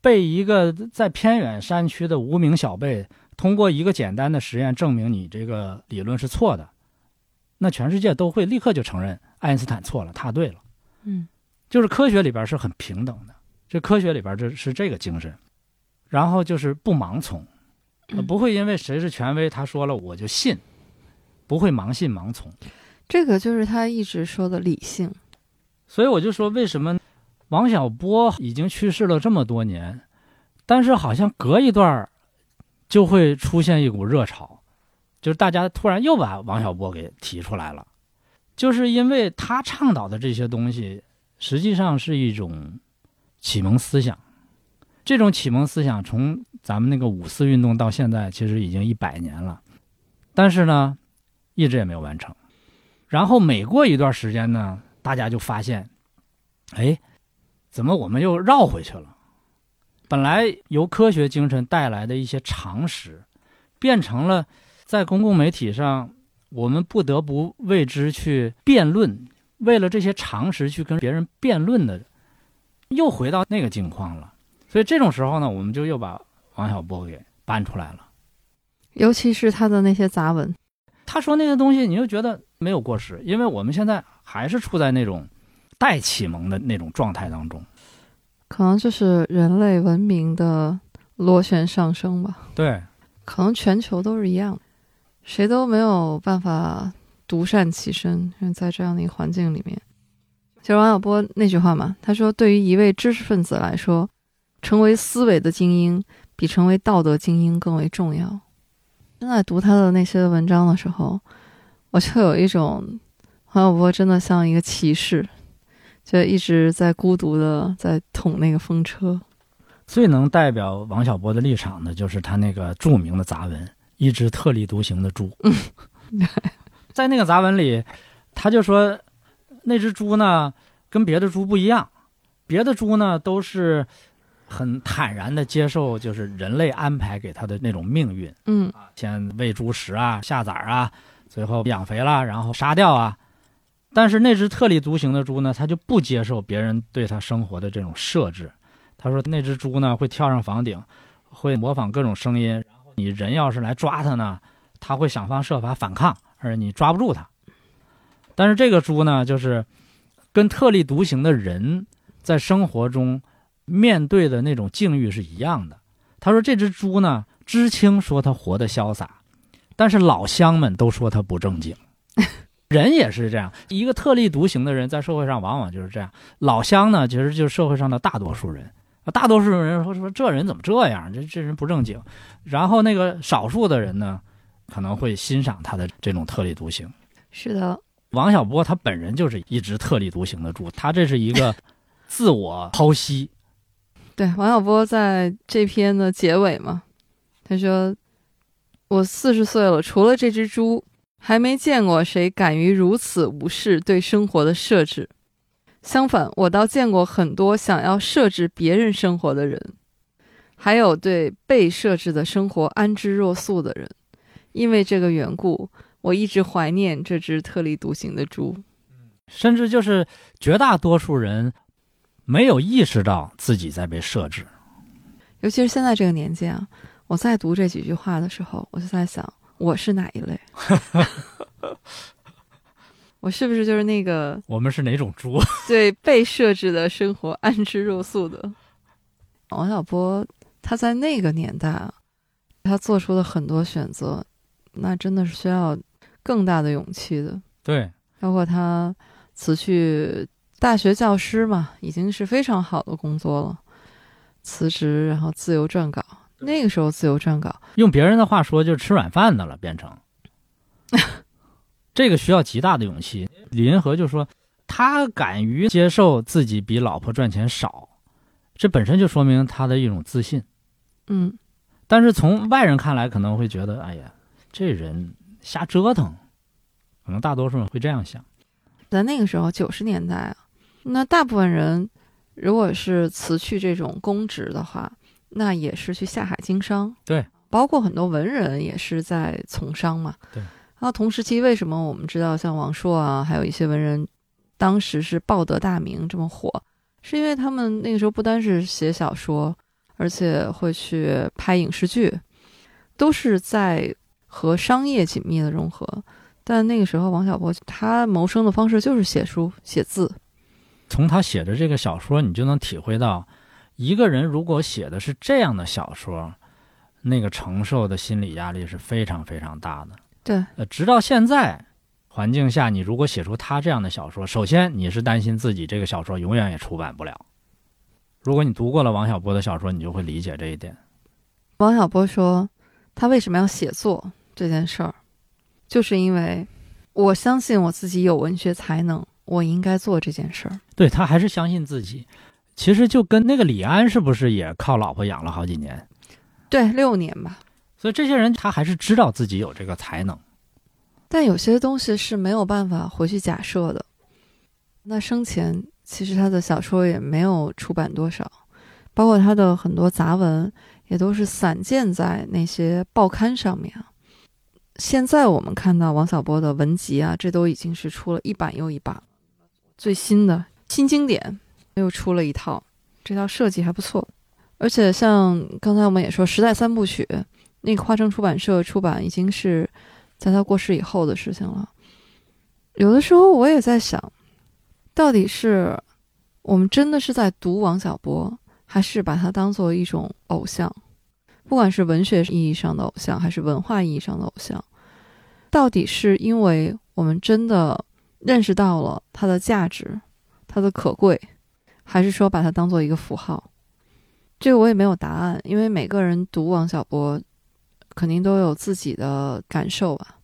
[0.00, 6.68] 被一个在偏远山区的无名小辈通过一个简单的实验证明你这个理论是错的，
[7.62, 10.56] 那全世界都会立刻就承认爱因斯坦错了，他对了。
[11.04, 11.28] 嗯
[11.70, 13.32] 就是科学里边是很平等的，
[13.68, 15.32] 这科学里边这是这个精神，
[16.08, 17.46] 然后就是不盲从，
[18.26, 20.58] 不会因为谁是权威，他说了我就信，
[21.46, 22.52] 不会盲信盲从。
[23.08, 25.14] 这个就是他一直说的理性。
[25.86, 26.98] 所以我就说，为什么
[27.50, 30.00] 王小波已经去世了这么多年，
[30.66, 32.10] 但是好像隔一段儿
[32.88, 34.61] 就会出现一股热潮，
[35.22, 37.86] 就是大家突然又把王小波给提出来了，
[38.56, 41.02] 就是因为他倡导的这些东西，
[41.38, 42.78] 实际上是一种
[43.40, 44.18] 启蒙思想。
[45.04, 49.60] 这种启蒙思想从咱们那个五四运动到现在，其实已经一百年了，
[50.34, 50.98] 但是呢，
[51.54, 52.34] 一直也没有完成。
[53.08, 55.88] 然后每过一段时间呢，大家就发现，
[56.72, 56.98] 哎，
[57.70, 59.16] 怎么我们又绕回去了？
[60.08, 63.22] 本来由科学精神带来的一些常识，
[63.78, 64.46] 变成了
[64.92, 66.10] 在公共媒体上
[66.50, 69.26] 我们不得不为之去辩论，
[69.56, 71.98] 为了这些常识去跟别人辩论的，
[72.90, 74.34] 又回到那个境况了。
[74.68, 76.20] 所以这种时候呢，我们就又把
[76.56, 78.06] 王小波给搬出来了。
[78.92, 80.54] 尤其是他的那些杂文，
[81.06, 85.26] 他说那些东西，你就觉得没有过时，因为我们现在还是处在那种
[85.78, 87.64] 待启蒙的那种状态当中。
[88.48, 90.78] 可能就是人类文明的
[91.16, 92.36] 螺旋上升吧。
[92.54, 92.82] 对，
[93.24, 94.60] 可能全球都是一样的，
[95.24, 96.92] 谁都没有办法
[97.26, 99.80] 独善其身，因为在这样的一个环境里面，
[100.60, 104.08] 其实王小波那句话嘛，他说：“对于一位知识分子来说，
[104.60, 106.02] 成为思维的精英
[106.36, 108.40] 比成为道德精英更为重要。”
[109.20, 111.20] 现在读他的那些文章的时候，
[111.90, 112.98] 我就有一种
[113.52, 115.26] 王小波真的像一个骑士，
[116.04, 119.20] 就一直在孤独的在捅那个风车。
[119.86, 123.64] 最能代表王小波的立场的，就是他那个著名的杂文
[124.02, 125.30] 《一只特立独行的猪》。
[126.92, 127.84] 在那个杂文里，
[128.34, 128.98] 他就说，
[129.62, 130.52] 那只猪呢
[130.90, 131.88] 跟别的猪不一样，
[132.48, 133.86] 别的猪呢都是
[134.46, 138.34] 很坦然的接受，就是人类安排给它的那种命运。
[138.46, 140.90] 嗯先喂猪食啊、下崽儿啊，
[141.28, 143.16] 最后养肥了，然后杀掉啊。
[143.94, 148.50] 但是那只特立独行的猪呢，它就不接受别人对它生活的这种设置。
[148.98, 150.82] 他说那只猪呢会跳上房顶，
[151.28, 152.64] 会模仿各种声音，
[153.02, 154.38] 你人要是来抓它呢，
[154.78, 157.28] 它会想方设法反抗，而你抓不住它。
[158.36, 159.66] 但是这个猪呢，就是
[160.32, 161.86] 跟特立独行的人
[162.22, 163.20] 在生活中
[163.64, 165.78] 面对的那种境遇是一样的。
[166.20, 169.22] 他说这只猪呢，知青说它活得潇洒，
[169.74, 171.74] 但是老乡们都说它不正经。
[172.70, 176.10] 人也是这样，一个特立独行的人在社会上往往就是这样。
[176.38, 178.70] 老乡呢，其实就是社会上的大多数人。
[179.10, 182.00] 大多数人说说这人怎么这样，这这人不正经。
[182.44, 184.20] 然后那个少数的人呢，
[184.72, 186.88] 可能会欣赏他的这种特立独行。
[187.30, 191.54] 是的，王小波他本人就是一只特立独行的猪，他这是一个
[192.06, 193.30] 自我剖析。
[194.14, 196.82] 对，王小波在这篇的结尾嘛，
[197.42, 197.96] 他说
[198.88, 200.84] ：“我四十岁了，除了这只猪，
[201.18, 205.08] 还没见过谁敢于如此无视对生活的设置。
[205.82, 209.60] 相反，我倒见过很多想要设置别人生活的人，
[210.54, 213.88] 还有对被设置的生活安之若素的人。
[214.52, 215.68] 因为这个缘故，
[216.02, 218.56] 我一直怀念这只特立独行的猪。
[219.28, 220.06] 甚至就是
[220.38, 221.52] 绝大多数人
[222.24, 224.46] 没有意识到自己在被设置。
[225.40, 226.68] 尤其是现在这个年纪啊，
[227.06, 230.38] 我在读这几句话的时候，我就在想，我是哪一类？
[233.22, 235.38] 我是不是就是那个 我们是哪种猪？
[235.68, 238.50] 对被设置的生活安之若素的
[239.50, 240.26] 王小波？
[240.60, 241.92] 他在那个年代啊，
[242.64, 244.24] 他做出了很多选择，
[244.72, 245.78] 那真的是需要
[246.22, 247.40] 更大的勇气的。
[247.62, 248.94] 对，包括他
[249.34, 250.26] 辞去
[250.58, 253.58] 大学教师嘛，已经是非常好的工作了，
[254.42, 256.04] 辞职然后自由撰稿。
[256.38, 259.96] 那个时候自由撰稿，用别人的话说就是吃软饭的了，变成。
[261.94, 263.28] 这个需要极大的勇气。
[263.50, 264.26] 李银河就说，
[264.66, 267.88] 他敢于接受自己比老婆赚钱少，
[268.54, 270.42] 这本身就说明他的一种自信。
[271.08, 271.38] 嗯，
[271.86, 274.12] 但是从外人看来，可能会觉得，哎呀，
[274.50, 276.14] 这人瞎折腾。
[277.04, 278.24] 可能大多数人会这样想。
[278.88, 280.36] 在那个时候，九十年代啊，
[280.84, 281.90] 那大部分人
[282.34, 284.90] 如果是辞去这种公职的话，
[285.30, 286.94] 那也是去下海经商。
[287.04, 290.14] 对，包括很多文人也是在从商嘛。
[290.32, 290.42] 对。
[290.82, 294.04] 那同时期，为什么我们知道像王朔啊，还有一些文人，
[294.56, 296.50] 当时是报得大名这么火，
[297.02, 299.56] 是因为他们那个时候不单是写小说，
[299.96, 302.12] 而且会去拍影视剧，
[302.96, 303.94] 都是在
[304.26, 305.86] 和商业紧密的融合。
[306.42, 310.12] 但那个时候，王小波他谋生的方式就是写书写字。
[310.88, 313.24] 从他写的这个小说，你就能体会到，
[313.76, 316.34] 一个人如果写的是这样的小说，
[317.02, 319.92] 那个承受的心理压力是非常非常大的。
[320.24, 321.64] 对，呃，直到现在
[322.08, 327.26] 环境下，你如果写出他这样的小说，首先你是担心自己这个小说永远也出版不了。
[328.20, 330.76] 如果你读过了王小波的小说，你就会理解这一点。
[331.56, 332.48] 王小波说，
[332.94, 334.94] 他为什么要写作这件事儿？
[335.66, 336.46] 就是因为
[336.92, 340.60] 我相信我自己有文学才能，我应该做这件事儿。
[340.76, 342.06] 对他还是相信自己。
[342.54, 345.88] 其实就跟那个李安是不是也靠老婆养了好几年？
[346.50, 347.38] 对，六年吧。
[347.82, 350.16] 所以这些人他还是知道自己有这个才能。
[351.08, 353.84] 但有些东西是没有办法回去假设的。
[354.84, 358.30] 那生前其实他的小说也没有出版多少，
[358.94, 360.50] 包括他的很多杂文
[360.86, 363.74] 也都是散见在那些报刊上面。
[364.76, 369.02] 现在我们看到王小波的文集啊，这都已经是出了一版又一版，
[369.76, 371.40] 最新的新经典
[371.74, 372.62] 又出了一套，
[373.02, 374.08] 这套设计还不错。
[374.58, 377.04] 而且像刚才我们也说《时代三部曲》，
[377.62, 379.68] 那个花城出版社出版已经是
[380.18, 381.68] 在他过世以后的事情了。
[382.74, 384.00] 有的时候我也在想，
[384.94, 385.76] 到底是
[386.42, 388.32] 我们真的是在读王小波，
[388.64, 390.72] 还是把他当做一种偶像？
[391.48, 394.64] 不管是文学意义上的偶像，还是文化意义上的偶像，
[395.50, 397.84] 到底是因为我们真的
[398.20, 400.00] 认识到了它的价值、
[400.46, 401.20] 它的可贵，
[401.84, 403.50] 还是说把它当做一个符号？
[404.40, 407.20] 这个我也没有答案，因为每个人读王小波，
[407.94, 410.16] 肯定都有自己的感受吧。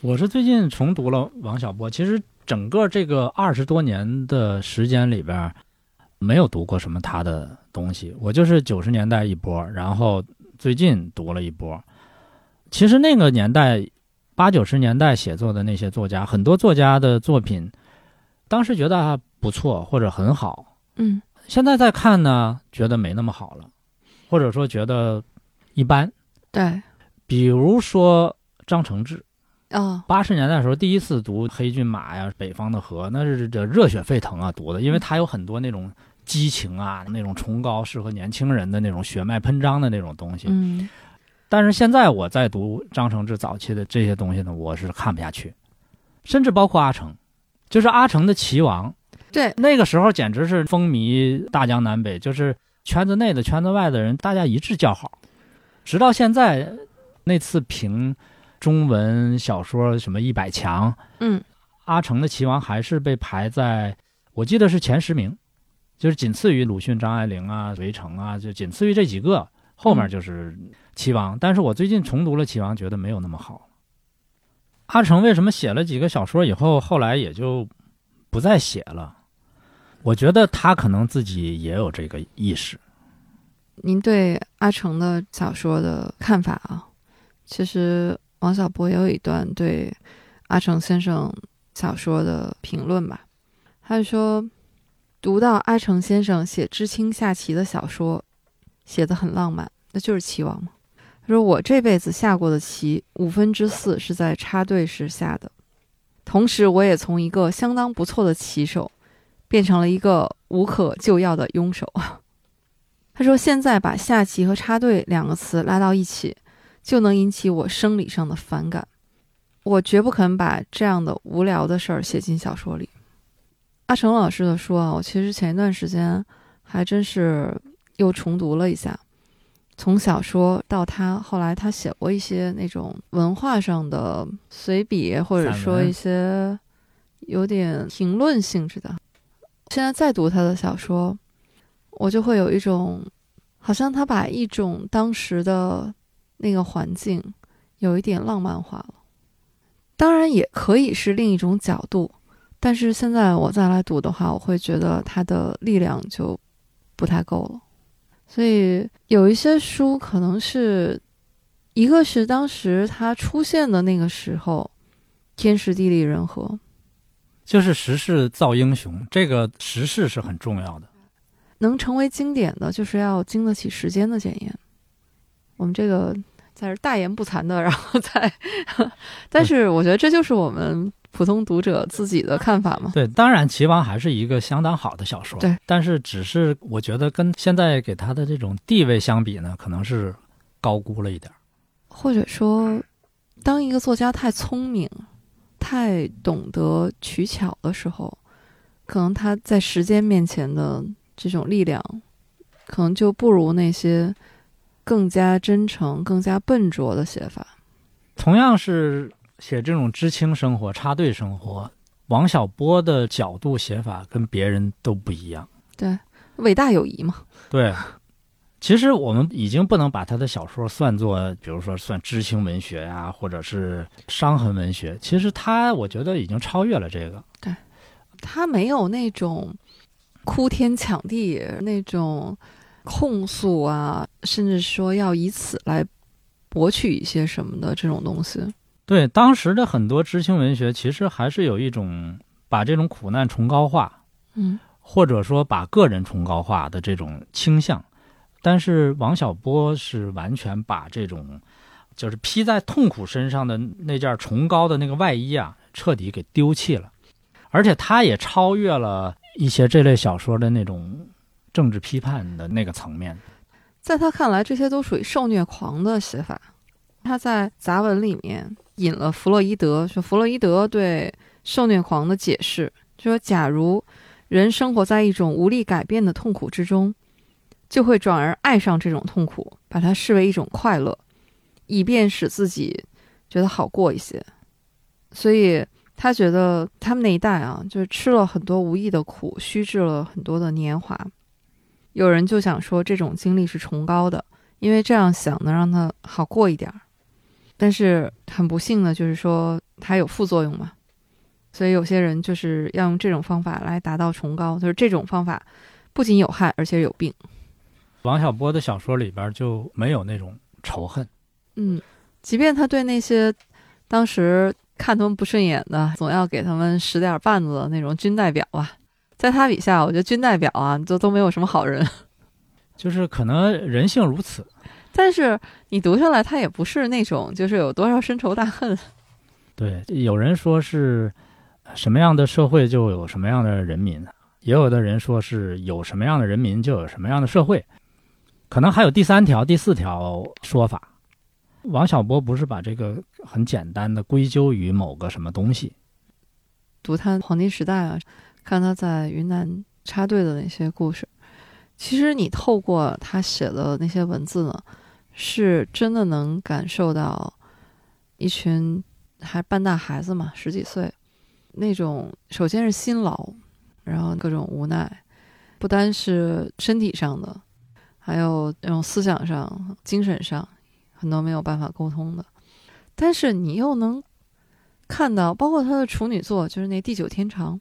[0.00, 5.54] 我是最近重读了王小波，其实整个这个二十多年的时间里边，
[6.18, 8.14] 没有读过什么他的东西。
[8.18, 10.22] 我就是九十年代一波，然后。
[10.58, 11.78] 最近读了一波，
[12.70, 13.86] 其实那个年代，
[14.34, 17.70] 八九十年代写作的那些作家，很多作家的作品，
[18.48, 20.78] 当时觉得还不错或者很好。
[20.96, 23.68] 嗯，现在再看呢，觉得没那么好了，
[24.30, 25.22] 或者说觉得
[25.74, 26.10] 一般。
[26.50, 26.80] 对，
[27.26, 29.24] 比如说张承志，
[29.70, 35.90] 哦，八十年代的时候第一次读《黑骏马》呀，《北方的河》，那是这热血沸腾啊，读的，因为他有很多那种
[36.24, 40.46] 激情啊，那种崇高，适合年轻人的那种血脉喷张的那种东西。
[40.48, 40.88] 嗯。
[41.48, 45.54] 但是现在我在读张承志早期的这些东西呢，我是看不下去，
[46.24, 47.14] 甚至包括阿城，
[47.68, 48.90] 就是阿城的《棋王》，
[49.30, 55.18] 对，那个时候简直是风靡大江南北，就是圈子内的、圈子外的人，大家一致叫好。
[55.84, 56.68] 直到现在，
[57.28, 58.14] 那次评
[58.60, 61.42] 中文小说什么一百强，嗯
[61.86, 63.96] 阿城的《棋王》还是被排在，
[64.32, 65.36] 我记得是前十名，
[65.98, 70.52] 就是仅次于鲁迅、张爱玲啊、围城啊，就仅次于这几个，后面就是
[70.94, 71.34] 《棋王》。
[71.40, 73.68] 但是我最近重读了《棋王》，觉得没有那么好。
[74.86, 77.68] 阿城为什么写了几个小说以后，后来也就
[78.30, 79.16] 不再写了？
[80.04, 82.78] 我觉得他可能自己也有这个意识。
[83.82, 86.85] 您对阿城的小说的看法啊？
[87.46, 89.90] 其实王小波也有一段对
[90.48, 91.32] 阿城先生
[91.74, 93.22] 小说的评论吧。
[93.82, 94.44] 他说，
[95.20, 98.22] 读到阿城先生写知青下棋的小说，
[98.84, 100.72] 写得很浪漫，那就是棋王嘛。
[101.22, 105.50] 他说：“我这辈子下过的棋，五分之四是在插队时下的，
[106.24, 108.90] 同时我也从一个相当不错的棋手，
[109.48, 111.92] 变成了一个无可救药的庸手。
[113.14, 116.36] ”他说：“现在把下棋和插队两个词拉到一起，
[116.86, 118.86] 就能引起我生理上的反感。
[119.64, 122.88] 我绝不肯把这样的无聊的事儿写进小说里。”
[123.86, 126.24] 阿成老师的书啊，我其实前一段时间
[126.62, 127.52] 还真是
[127.96, 128.96] 又重读了一下，
[129.76, 136.56] 从小说到他后来他写过一些那种文化上的随笔，或者说一些
[137.20, 138.94] 有点评论性质的。
[139.70, 141.18] 现在再读他的小说，
[141.90, 143.04] 我就会有一种，
[143.58, 145.92] 好像他把一种当时的
[146.38, 147.22] 那个环境
[147.78, 148.94] 有一点浪漫化了。
[149.96, 152.10] 当然，也可以是另一种角度，
[152.60, 156.38] 但是现在我再来读的话，我会觉得它的力量就
[156.96, 157.60] 不太够了。
[158.26, 161.00] 所以有一些书可能是，
[161.74, 164.70] 一个是当时它出现的那个时候，
[165.36, 166.58] 天时地利人和，
[167.44, 170.86] 就是时势造英雄，这个时势是很重要的。
[171.58, 174.58] 能成为经典的，就是要经得起时间的检验。
[175.56, 176.14] 我们这个
[176.54, 178.32] 在这大言不惭的，然后再，
[179.28, 182.90] 但是我觉得这就是我们普通读者自己的看法嘛。
[182.94, 190.14] 对，当然《棋王》还是一个相当好的小说，对，但是只是我觉得跟现在给他的这种地位相比呢，可能是
[190.60, 191.36] 高估了一点儿。
[191.88, 192.78] 或者说，
[193.42, 194.88] 当一个作家太聪明、
[195.58, 198.18] 太懂得取巧的时候，
[198.84, 200.84] 可能他在时间面前的
[201.16, 201.82] 这种力量，
[202.66, 204.14] 可能就不如那些
[204.86, 207.44] 更加真诚、更加笨拙的写法。
[208.14, 209.10] 同样是
[209.40, 211.68] 写这种知青生活、插队生活，
[212.06, 215.46] 王小波的角度写法跟别人都不一样。
[215.76, 215.98] 对，
[216.36, 217.16] 伟大友谊嘛。
[217.50, 217.74] 对，
[218.60, 224.96] 其实我们已经不能把他的小说算作，比如说算知青文学呀、或者是伤痕文学。
[225.00, 227.22] 其实他，我觉得已经超越了这个。
[227.40, 227.52] 对
[228.20, 229.52] 他没有那种
[230.24, 232.38] 哭天抢地那种
[232.86, 235.84] 控诉啊，甚至说要以此来
[236.48, 238.40] 博取一些什么的这种东西。
[238.86, 242.18] 对，当时的很多知青文学，其实还是有一种
[242.48, 247.84] 把这种苦难崇高化，嗯，或者说把个人崇高化的这种倾向。
[248.42, 251.40] 但是王小波是完全把这种
[251.96, 256.92] 就是披在痛苦身上的那件崇高的那个外衣啊，彻底给丢弃了。
[257.50, 261.08] 而且他也超越了一些这类小说的那种
[261.56, 263.16] 政治批判的那个层面。
[263.80, 266.38] 在他看来，这些都属于受虐狂的写法。
[267.02, 271.10] 他在杂文里面引了弗洛伊德，说弗洛伊德对
[271.44, 273.82] 受虐狂的解释，就说假如
[274.28, 276.94] 人生活在一种无力改变的痛苦之中，
[277.70, 280.98] 就会转而爱上这种痛苦，把它视为一种快乐，
[281.64, 282.84] 以便使自己
[283.30, 284.22] 觉得好过一些。
[285.12, 285.64] 所以
[285.96, 290.94] 他觉得他们那一代啊，就是吃了很多无益的苦，虚掷了很多的年华。
[291.96, 294.22] 有人就想说这种经历是崇高的，
[294.58, 296.78] 因为这样想能让他好过一点儿。
[297.56, 300.72] 但是很不幸的就是说它有副作用嘛，
[301.54, 305.42] 所以有些人就是要用这种方法来达到崇高，就是这种方法
[305.94, 307.10] 不仅有害，而且有病。
[308.02, 311.08] 王小波的小说里边就没有那种仇恨。
[311.54, 311.80] 嗯，
[312.20, 313.32] 即便他对那些
[313.88, 318.70] 当时看他们不顺眼的，总要给他们使点绊子的那种军代表啊，
[319.16, 321.86] 在他笔下，我觉得军代表啊，都都没有什么好人。
[322.76, 324.46] 就是可能人性如此。
[324.92, 325.38] 但是
[325.70, 328.76] 你读下来，他也不是那种就是有多少深仇大恨。
[329.56, 331.12] 对，有人说是
[331.74, 334.06] 什么样的社会就有什么样的人民，
[334.40, 337.64] 也有的人说是有什么样的人民就有什么样的社会，
[338.50, 340.80] 可能还有第三条、第四条说法。
[341.62, 345.72] 王小波不是把这个很简单的归咎于某个什么东西。
[346.82, 347.98] 读他黄金时代啊，
[348.46, 351.06] 看他在云南插队的那些故事，
[351.76, 354.56] 其实你透过他写的那些文字呢，
[355.12, 357.34] 是真的能感受到
[358.18, 358.82] 一群
[359.20, 360.90] 还半大孩子嘛，十几岁
[361.54, 363.28] 那种，首先是辛劳，
[363.82, 365.02] 然后各种无奈，
[365.58, 367.40] 不单是身体上的，
[367.98, 370.48] 还有那种思想上、精神上。
[370.98, 372.24] 很多没有办法沟通的，
[372.94, 374.02] 但是你又能
[374.88, 377.54] 看到，包括他的处女作，就是那《地久天长》，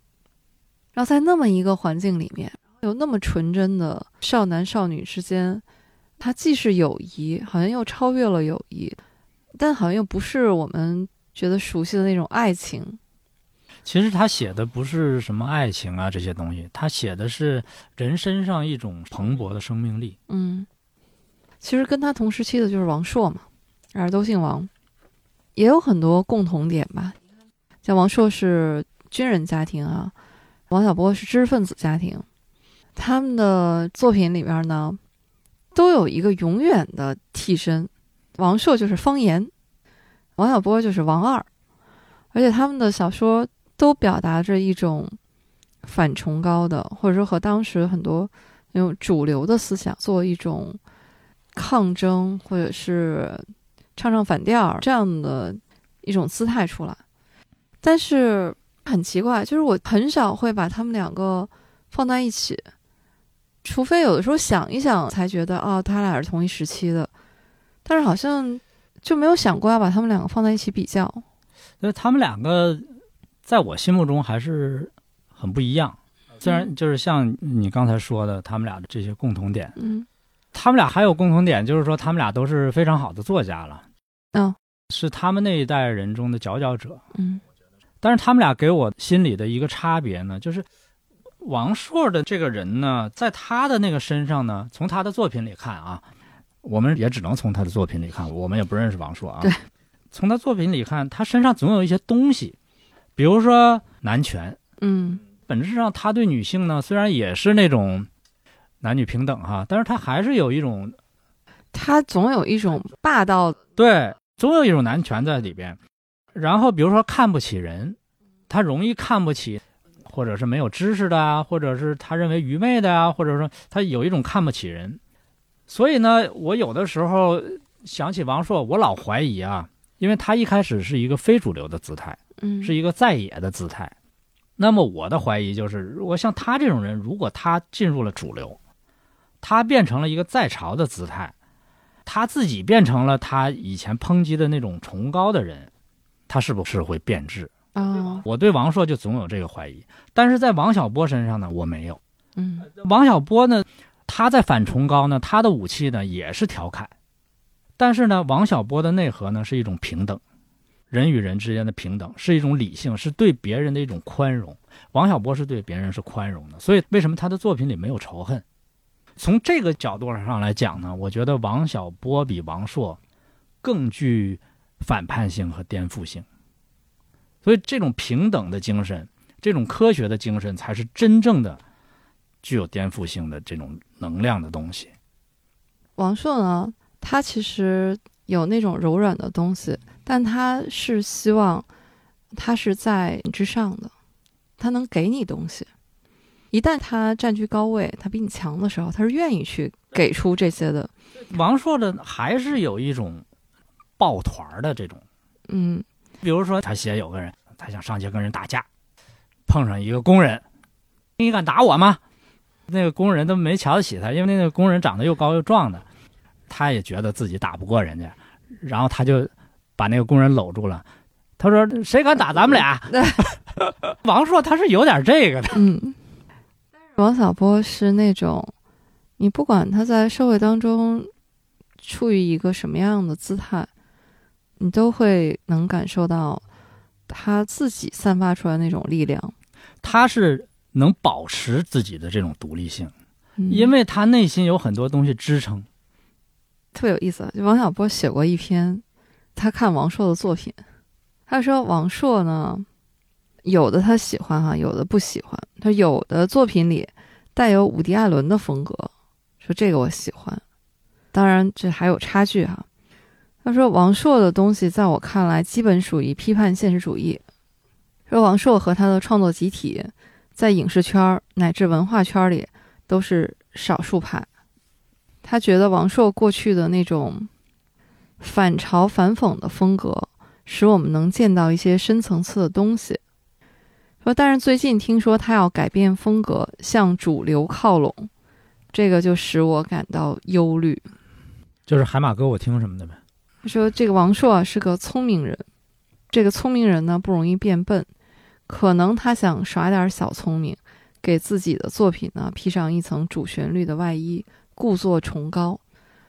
[0.95, 5.61] 然后在那么一个环境里面，有那么纯真的少男少女之间，
[6.17, 8.91] 它既是友谊，好像又超越了友谊，
[9.59, 12.97] 但好像又不是我们觉得熟悉的那种爱情。
[13.83, 17.63] 其实他写的不是什么爱情啊这些东西，他写的是
[17.97, 20.17] 人身上一种蓬勃的生命力。
[20.29, 20.65] 嗯。
[21.59, 23.41] 其实跟他同时期的就是王朔嘛，
[23.93, 24.67] 俩人都姓王，
[25.55, 27.13] 也有很多共同点吧。
[27.81, 30.11] 像王朔是军人家庭啊，
[30.75, 32.21] 王小波是知识分子家庭，
[32.93, 34.91] 他们的作品里边呢，
[35.73, 37.87] 都有一个永远的替身，
[38.39, 39.49] 王朔就是方言，
[40.35, 41.45] 王小波就是王二，
[42.33, 43.47] 而且他们的小说
[43.77, 45.09] 都表达着一种
[45.83, 48.29] 反崇高的，或者说和当时很多
[48.73, 50.77] 那种主流的思想做一种。
[51.57, 53.31] 抗争，或者是
[53.95, 55.55] 唱唱反调这样的
[56.01, 56.93] 一种姿态出来，
[57.79, 58.53] 但是
[58.85, 61.47] 很奇怪，就是我很少会把他们两个
[61.89, 62.57] 放在一起，
[63.63, 67.09] 除非有的时候想一想才觉得哦，他俩是同一时期的，
[67.83, 68.59] 但是好像
[69.01, 71.11] 就没有想过要把他们两个放在一起比较。
[71.79, 72.79] 那他们两个
[73.41, 74.89] 在我心目中还是
[75.27, 75.97] 很不一样，
[76.39, 80.05] 虽然就是像你刚才说的，他们俩的这些共同点，嗯。
[80.57, 83.83] 他们俩还有共同点，就是说他们俩都是非常好的作家了，
[84.31, 84.55] 嗯，
[84.89, 87.41] 是他们那一代人中的佼佼者，嗯。
[88.05, 90.63] 但是他们俩给我心里的一个差别呢，就是
[91.39, 95.99] 王朔的这个人呢，在他的那个身上呢，从他的作品里看啊，
[96.61, 99.39] 我们也只能从他的作品里看，我们也不认识王朔啊。
[99.41, 99.51] 对，
[100.11, 102.53] 从他作品里看，他身上总有一些东西，
[103.15, 108.05] 比如说男权，嗯，本质上他对女性呢，虽然也是那种。
[108.81, 110.93] 男女平等哈，但是他还是有一种，
[111.71, 115.75] 他总有一种霸道，对，总有一种男权在里边。
[116.35, 117.95] 然后比如说看不起人，
[118.47, 119.59] 他容易看不起，
[120.03, 124.99] 或者是没有知识的啊，或者是他认为愚昧的啊，或者说他有一种看不起人。
[125.65, 127.41] 所以呢，我有的时候
[127.85, 129.67] 想起王朔，我老怀疑啊，
[129.97, 133.89] 因为他一开始是一个非主流的姿态，嗯，是一个在野的姿态。
[134.57, 138.59] 那么我的怀疑就是，如果像他这种人，如果他进入了主流。
[139.47, 141.31] 他变成了一个在朝的姿态，
[142.03, 145.71] 他自己变成了他以前抨击的那种崇高的人，
[146.27, 148.21] 他是不是会变质啊？
[148.25, 152.01] 我对王朔就总有这个怀疑，但是在王小波身上呢，我没有。
[152.35, 153.63] 嗯，王小波呢，
[154.07, 156.89] 他在反崇高呢，他的武器呢也是调侃，
[157.77, 160.19] 但是呢，王小波的内核呢是一种平等，
[160.89, 164.55] 人与人之间的平等是一种理性，是对别人的一种宽容。
[164.91, 168.43] 王小波是对别人是宽容的，所以为什么他的作品里没有仇恨？
[169.17, 172.99] 从这个角度上来讲呢，我觉得王小波比王朔
[173.61, 174.37] 更具
[174.85, 176.23] 反叛性和颠覆性。
[177.41, 179.07] 所以，这种平等的精神，
[179.41, 181.57] 这种科学的精神，才是真正的
[182.41, 184.89] 具有颠覆性的这种能量的东西。
[185.95, 191.63] 王朔呢，他其实有那种柔软的东西，但他是希望
[192.35, 193.89] 他是在之上的，
[194.57, 195.65] 他能给你东西。
[196.51, 200.89] 一旦他占据高位，他比你强的时候，他是愿意去给出这些的。
[201.37, 203.23] 王朔的还是有一种
[203.97, 205.01] 抱团的这种，
[205.47, 205.83] 嗯，
[206.21, 208.65] 比如说他写有个人，他想上街跟人打架，
[209.47, 210.41] 碰上一个工人，
[211.17, 211.97] 你敢打我吗？
[212.67, 215.81] 那个工人都没瞧得起他，因为那个工人长得又高又壮的，
[216.49, 218.11] 他也觉得自己打不过人家，
[218.59, 219.27] 然后他就
[219.75, 220.83] 把那个工人搂住了，
[221.37, 222.81] 他说：“谁敢打咱们俩？”
[224.03, 225.93] 王朔他是有点这个的，嗯。
[226.95, 228.41] 王小波是那种，
[229.17, 231.05] 你不管他在社会当中
[231.77, 233.67] 处于一个什么样的姿态，
[234.57, 236.41] 你都会能感受到
[237.07, 239.33] 他自己散发出来那种力量。
[239.81, 242.89] 他是能保持自己的这种独立性，
[243.35, 245.63] 嗯因为他内心有很多东西支撑。
[246.73, 247.31] 特别有意思。
[247.33, 248.81] 就王小波写过一篇，
[249.35, 250.53] 他看王朔的作品，
[251.25, 252.57] 他说王朔呢，
[253.43, 255.39] 有的他喜欢哈，有的不喜欢。
[255.61, 256.87] 他有的作品里
[257.33, 258.73] 带有伍迪·艾伦的风格，
[259.39, 260.41] 说这个我喜欢。
[261.11, 262.65] 当然这还有差距哈。
[263.45, 267.21] 他说王朔的东西在我看来基本属于批判现实主义。
[268.09, 269.85] 说王朔和他的创作集体
[270.33, 272.47] 在影视圈乃至文化圈里
[272.87, 274.25] 都是少数派。
[275.21, 277.27] 他觉得王朔过去的那种
[278.17, 279.95] 反嘲反讽的风格，
[280.45, 282.99] 使我们能见到一些深层次的东西。
[284.03, 287.93] 说，但是最近听说他要改变风格，向主流靠拢，
[288.71, 290.81] 这个就使我感到忧虑。
[291.63, 292.95] 就是海马歌我听什么的呗。
[293.45, 295.37] 他说，这个王朔啊是个聪明人，
[296.09, 297.85] 这个聪明人呢不容易变笨，
[298.47, 300.57] 可能他想耍点小聪明，
[300.99, 304.25] 给自己的作品呢披上一层主旋律的外衣，
[304.55, 305.59] 故作崇高。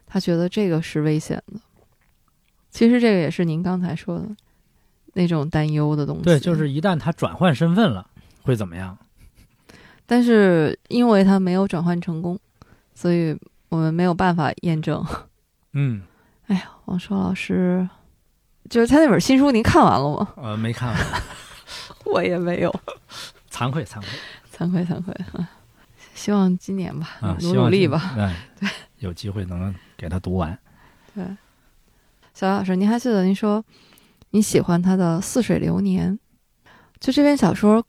[0.06, 1.60] 他觉得这个是危险的。
[2.70, 4.26] 其实这个也是您刚才说的
[5.12, 6.22] 那种担忧的东西。
[6.22, 8.08] 对，就是一旦他转换身份了，
[8.44, 8.96] 会怎么样？
[10.06, 12.40] 但是因为他没有转换成功，
[12.94, 15.04] 所以我们没有办法验证。
[15.74, 16.00] 嗯，
[16.86, 17.88] 王朔老师，
[18.68, 20.32] 就是他那本新书，您看完了吗？
[20.36, 20.98] 呃，没看完，
[22.06, 22.74] 我也没有，
[23.50, 24.08] 惭愧 惭愧
[24.56, 25.50] 惭愧惭愧啊！
[26.14, 28.14] 希望今年吧，啊，努努力吧。
[28.16, 28.68] 哎，对，
[29.00, 30.58] 有机会能给他读完。
[31.14, 31.24] 对，
[32.32, 33.62] 小杨老师，您还记得您说
[34.30, 36.12] 你喜欢他的《似水流年》？
[36.98, 37.84] 就这篇小说，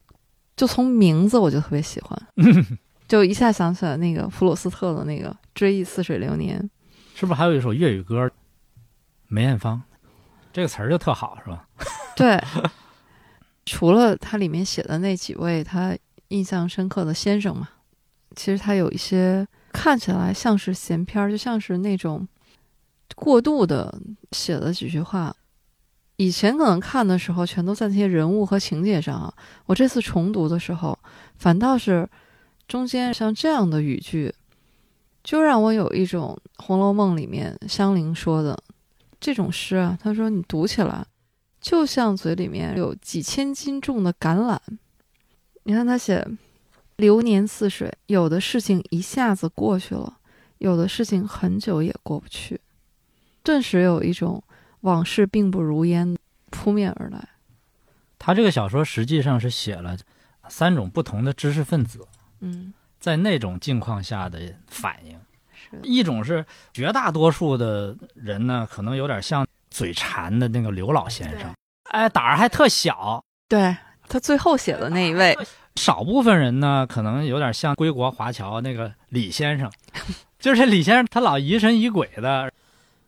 [0.58, 2.22] 就从名字我就特别喜欢，
[3.08, 6.60] 就一下想起来那个普鲁斯特的那个《追忆似水流年》。
[7.20, 8.30] 是不是还有一首粤语歌？
[9.28, 9.82] 梅艳芳，
[10.54, 11.68] 这个词儿就特好，是吧？
[12.16, 12.42] 对，
[13.66, 15.96] 除了它里面写的那几位他
[16.30, 17.70] 印象深刻的先生嘛，
[18.36, 22.28] 其实他有一些看起来像是闲篇儿，就像是那种
[23.16, 24.00] 过度的
[24.32, 25.36] 写了几句话。
[26.16, 29.32] 以前可能看的时候全都在那些人物和情节上啊，
[29.68, 30.98] 我这次重读的时候，
[31.38, 32.10] 反倒是
[32.68, 34.34] 中间像这样的语句，
[35.24, 38.58] 就让我有一种《红楼梦》里面香菱说的
[39.20, 41.06] 这种诗啊，他说你读起来。
[41.60, 44.58] 就像嘴里面有几千斤重的橄榄。
[45.64, 46.26] 你看他写
[46.98, 50.20] “流年似水”，有的事情一下子过去了，
[50.60, 52.62] 有的事情很久也过不去，
[53.44, 54.42] 顿时有一种
[54.82, 56.16] 往事并不如烟
[56.52, 57.28] 扑面而来。
[58.20, 59.98] 他这个小说实际上是写了
[60.48, 62.08] 三种不同的知识分子
[62.40, 65.20] 嗯，在那种境况下的反应。
[65.72, 71.54] 是一种是绝大多数的人呢，可能有点像嘴馋的那个刘老先生，
[71.92, 73.24] 哎，胆儿还特小。
[73.50, 73.76] 对
[74.08, 75.38] 他最后写的那一位，
[75.76, 79.72] 少部分人呢，可能有点像归国华侨那个李先生，
[80.40, 82.52] 就是李先生，他老疑神疑鬼的。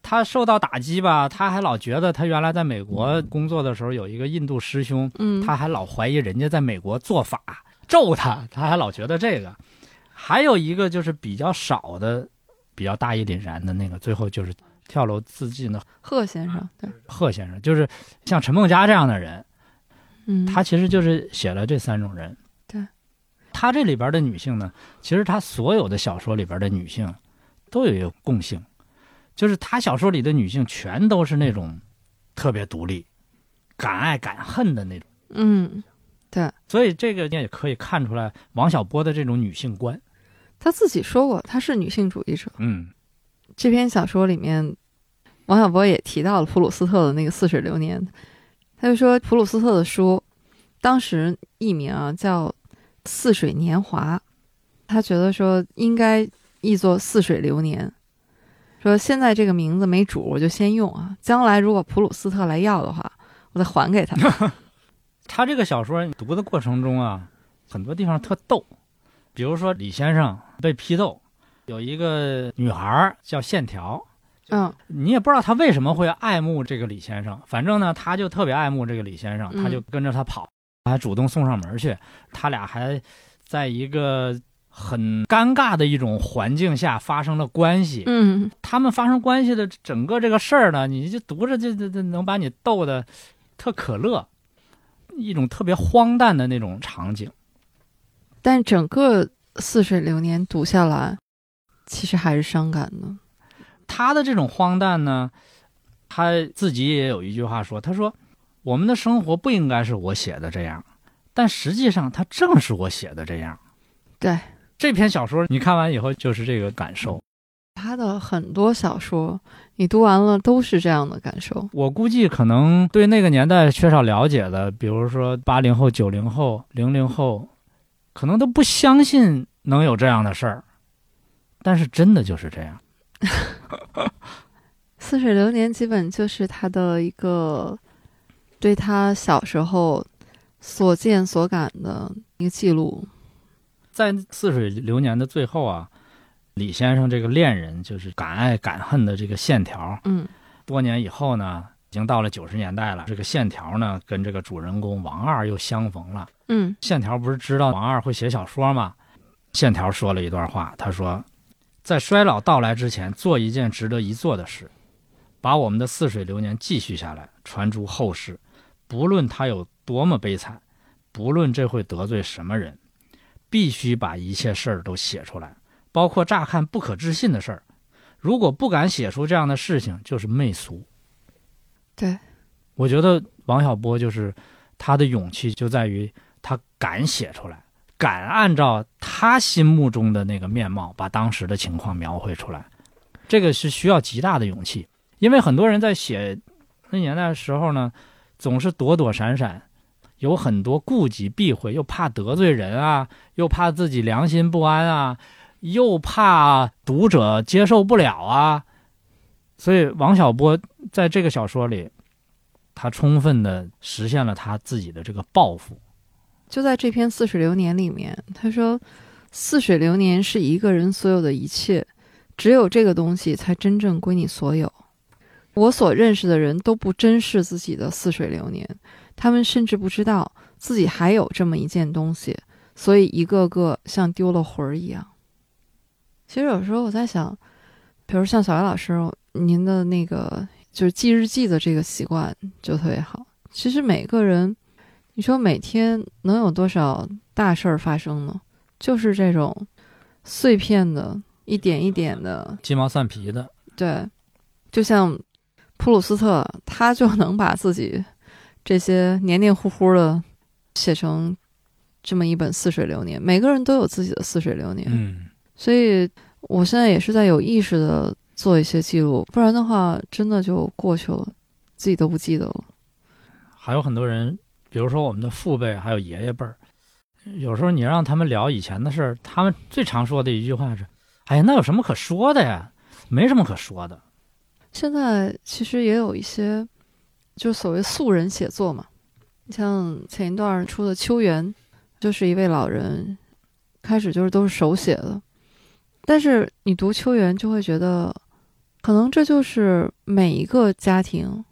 [0.02, 7.38] 他受到打击吧，他还老觉得他原来在美国工作的时候有一个印度师兄，嗯，他还老怀疑人家在美国做法
[7.86, 9.54] 咒他，他还老觉得这个。
[10.10, 12.26] 还有一个就是比较少的、
[12.80, 14.54] 比较大义凛然的那个，最后就是
[14.88, 17.86] 跳楼自尽的贺先生，对，贺先生，就是
[18.24, 19.46] 像陈梦家这样的人，
[20.28, 22.38] 嗯，他其实就是写了这三种人。
[22.68, 22.82] 对，
[23.52, 24.72] 他这里边的女性呢，
[25.02, 27.14] 其实他所有的小说里边的女性
[27.70, 28.64] 都有一个共性，
[29.36, 31.78] 就是他小说里的女性全都是那种
[32.34, 33.06] 特别独立、
[33.76, 35.10] 敢爱敢恨的那种。
[35.32, 35.84] 嗯，
[36.32, 40.00] 对所以这个也可以看出来王小波的这种女性观。
[40.60, 42.52] 他自己说过他是女性主义者。
[42.58, 42.90] 嗯。
[43.56, 44.76] 这篇小说里面，
[45.48, 48.00] 王小波也提到了普鲁斯特的那个《似水流年》，
[48.78, 50.24] 他就说普鲁斯特的书
[50.80, 52.48] 当时译名啊叫
[53.04, 54.16] 《似水年华》，
[54.88, 56.26] 他觉得说应该
[56.62, 57.92] 译作《似水流年》，
[58.82, 63.12] 说现在这个名字没主，我就先用啊，将来如果普鲁斯特来要的话，
[63.52, 64.54] 我再还给他。
[65.28, 67.28] 他这个小说读的过程中啊，
[67.70, 68.66] 很多地方特逗，
[69.34, 71.22] 比如说李先生被批斗，
[71.66, 74.04] 有一个女孩叫线条，
[74.50, 80.50] 嗯你也不知道她为什么会爱慕这个李先生，反正呢，她就特别爱慕这个李先生，她就跟着他跑，
[80.86, 81.96] 还主动送上门去，
[82.32, 83.02] 他俩还
[83.46, 88.04] 在一个很尴尬的一种环境下发生了关系。
[88.06, 93.06] 嗯，他们发生关系的整个这个事儿呢，你就读着就就就能把你逗得
[93.58, 94.28] 特可乐，
[95.18, 97.30] 一种特别荒诞的那种场景。
[98.42, 99.26] 但整个
[99.60, 101.18] 《似水流年》读下来，
[101.86, 103.16] 其实还是伤感的。
[103.88, 105.30] 他的这种荒诞呢，
[106.08, 108.14] 他自己也有一句话说：“他说
[108.64, 110.84] 我们的生活不应该是我写的这样，
[111.34, 113.58] 但实际上它正是我写的这样。
[114.20, 114.38] 对，
[114.78, 117.20] 这篇小说你看完以后就是这个感受。
[117.76, 119.40] 他的很多小说，
[119.78, 121.70] 你读完了都是这样的感受。
[121.72, 127.48] 我估计可能对那个年代缺少了解的，比如说八零后、九零后、零零后，
[128.12, 130.64] 可能都不相信能有这样的事儿。
[131.62, 132.80] 但是真的就是这样。
[134.98, 137.78] 《似水流年》基本就是他的一个
[138.60, 140.06] 对他小时候
[140.62, 143.08] 所见所感的一个记录。
[143.92, 145.90] 在《似水流年》的最后啊，
[146.54, 150.28] 李先生这个恋人就是敢爱敢恨的这个线条，嗯
[150.66, 156.30] 多年以后呢，已经到了九十年代了，这个线条呢跟这个主人公王二又相逢了。
[156.48, 158.94] 嗯线条不是知道王二会写小说吗？
[159.54, 161.24] 线条说了一段话，他说
[161.84, 164.70] ：“在衰老到来之前，做一件值得一做的事，
[165.42, 168.40] 把我们的似水流年继续下来，传诸后世。
[168.88, 170.62] 不论它有多么悲惨，
[171.12, 172.78] 不论这会得罪什么人，
[173.50, 175.56] 必须把一切事儿都写出来，
[175.92, 177.64] 包括乍看不可置信的事儿。
[178.18, 180.86] 如果不敢写出这样的事情，就是媚俗。”
[181.96, 182.18] 对，
[182.76, 184.34] 我觉得王小波就是
[184.78, 187.64] 他的勇气就在于他敢写出来，
[188.00, 192.66] 敢按照他心目中的那个面貌把当时的情况描绘出来，
[193.28, 194.88] 这个是需要极大的勇气。
[195.20, 196.40] 因为很多人在写
[196.92, 197.92] 那年代的时候呢，
[198.38, 199.62] 总是躲躲闪闪，
[200.20, 205.18] 有很多顾忌避讳，又怕得罪人啊，又怕自己良心不安啊，
[205.60, 208.64] 又怕读者接受不了啊。
[209.58, 210.58] 所以王小波
[210.90, 211.90] 在这个小说里，
[212.74, 215.78] 他充分的实现了他自己的这个抱负。
[216.50, 218.82] 就在这篇《似水流年》里面，他说
[219.32, 221.86] ：“似水流年是一个人所有的一切，
[222.36, 224.74] 只有这个东西才真正归你所有。
[225.54, 228.68] 我所认识的人都不珍视自己的似水流年，
[229.16, 232.36] 他们甚至不知道自己还有这么一件东西，
[232.76, 235.06] 所以一个个像丢了魂儿一样。”
[236.28, 237.38] 其实有时候我在想，
[238.08, 239.00] 比如像小艾老师，
[239.34, 243.24] 您的那个就是记日记的这个习惯就特别好。
[243.52, 244.56] 其实每个人。
[245.20, 248.40] 你说每天能有多少大事儿发生呢？
[248.80, 249.54] 就是这种
[250.24, 253.52] 碎片的、一点一点的、鸡毛蒜皮的。
[253.76, 254.08] 对，
[254.72, 255.20] 就像
[255.76, 258.02] 普鲁斯特，他就能把自己
[258.64, 260.24] 这些黏黏糊糊的
[260.76, 261.36] 写成
[262.02, 263.20] 这么一本《似水流年》。
[263.22, 266.10] 每个人都有自己的《似水流年》，嗯，所以
[266.44, 271.28] 我现在也是在有意识的做一些记录，不然的话，真的就过去了，
[271.76, 272.64] 自己都不记得了。
[273.58, 274.40] 还有很多人。
[274.70, 276.56] 比如说我们的父辈还有爷爷辈儿，
[277.38, 280.86] 有时候你让他们聊以前的事儿，他们最常说的一句话是
[281.26, 282.72] ：“哎呀，那有什么可说的呀？
[283.08, 284.00] 没什么可说的。”
[284.72, 286.68] 现在其实也有一些，
[287.36, 288.86] 就所谓素人写作嘛。
[289.46, 291.44] 你像前一段出的《秋园》，
[292.00, 293.18] 就是一位老人，
[293.82, 295.20] 开始就是都是手写的，
[296.04, 298.16] 但是你读《秋园》就会觉得，
[298.82, 301.44] 可能这就是每一个家庭。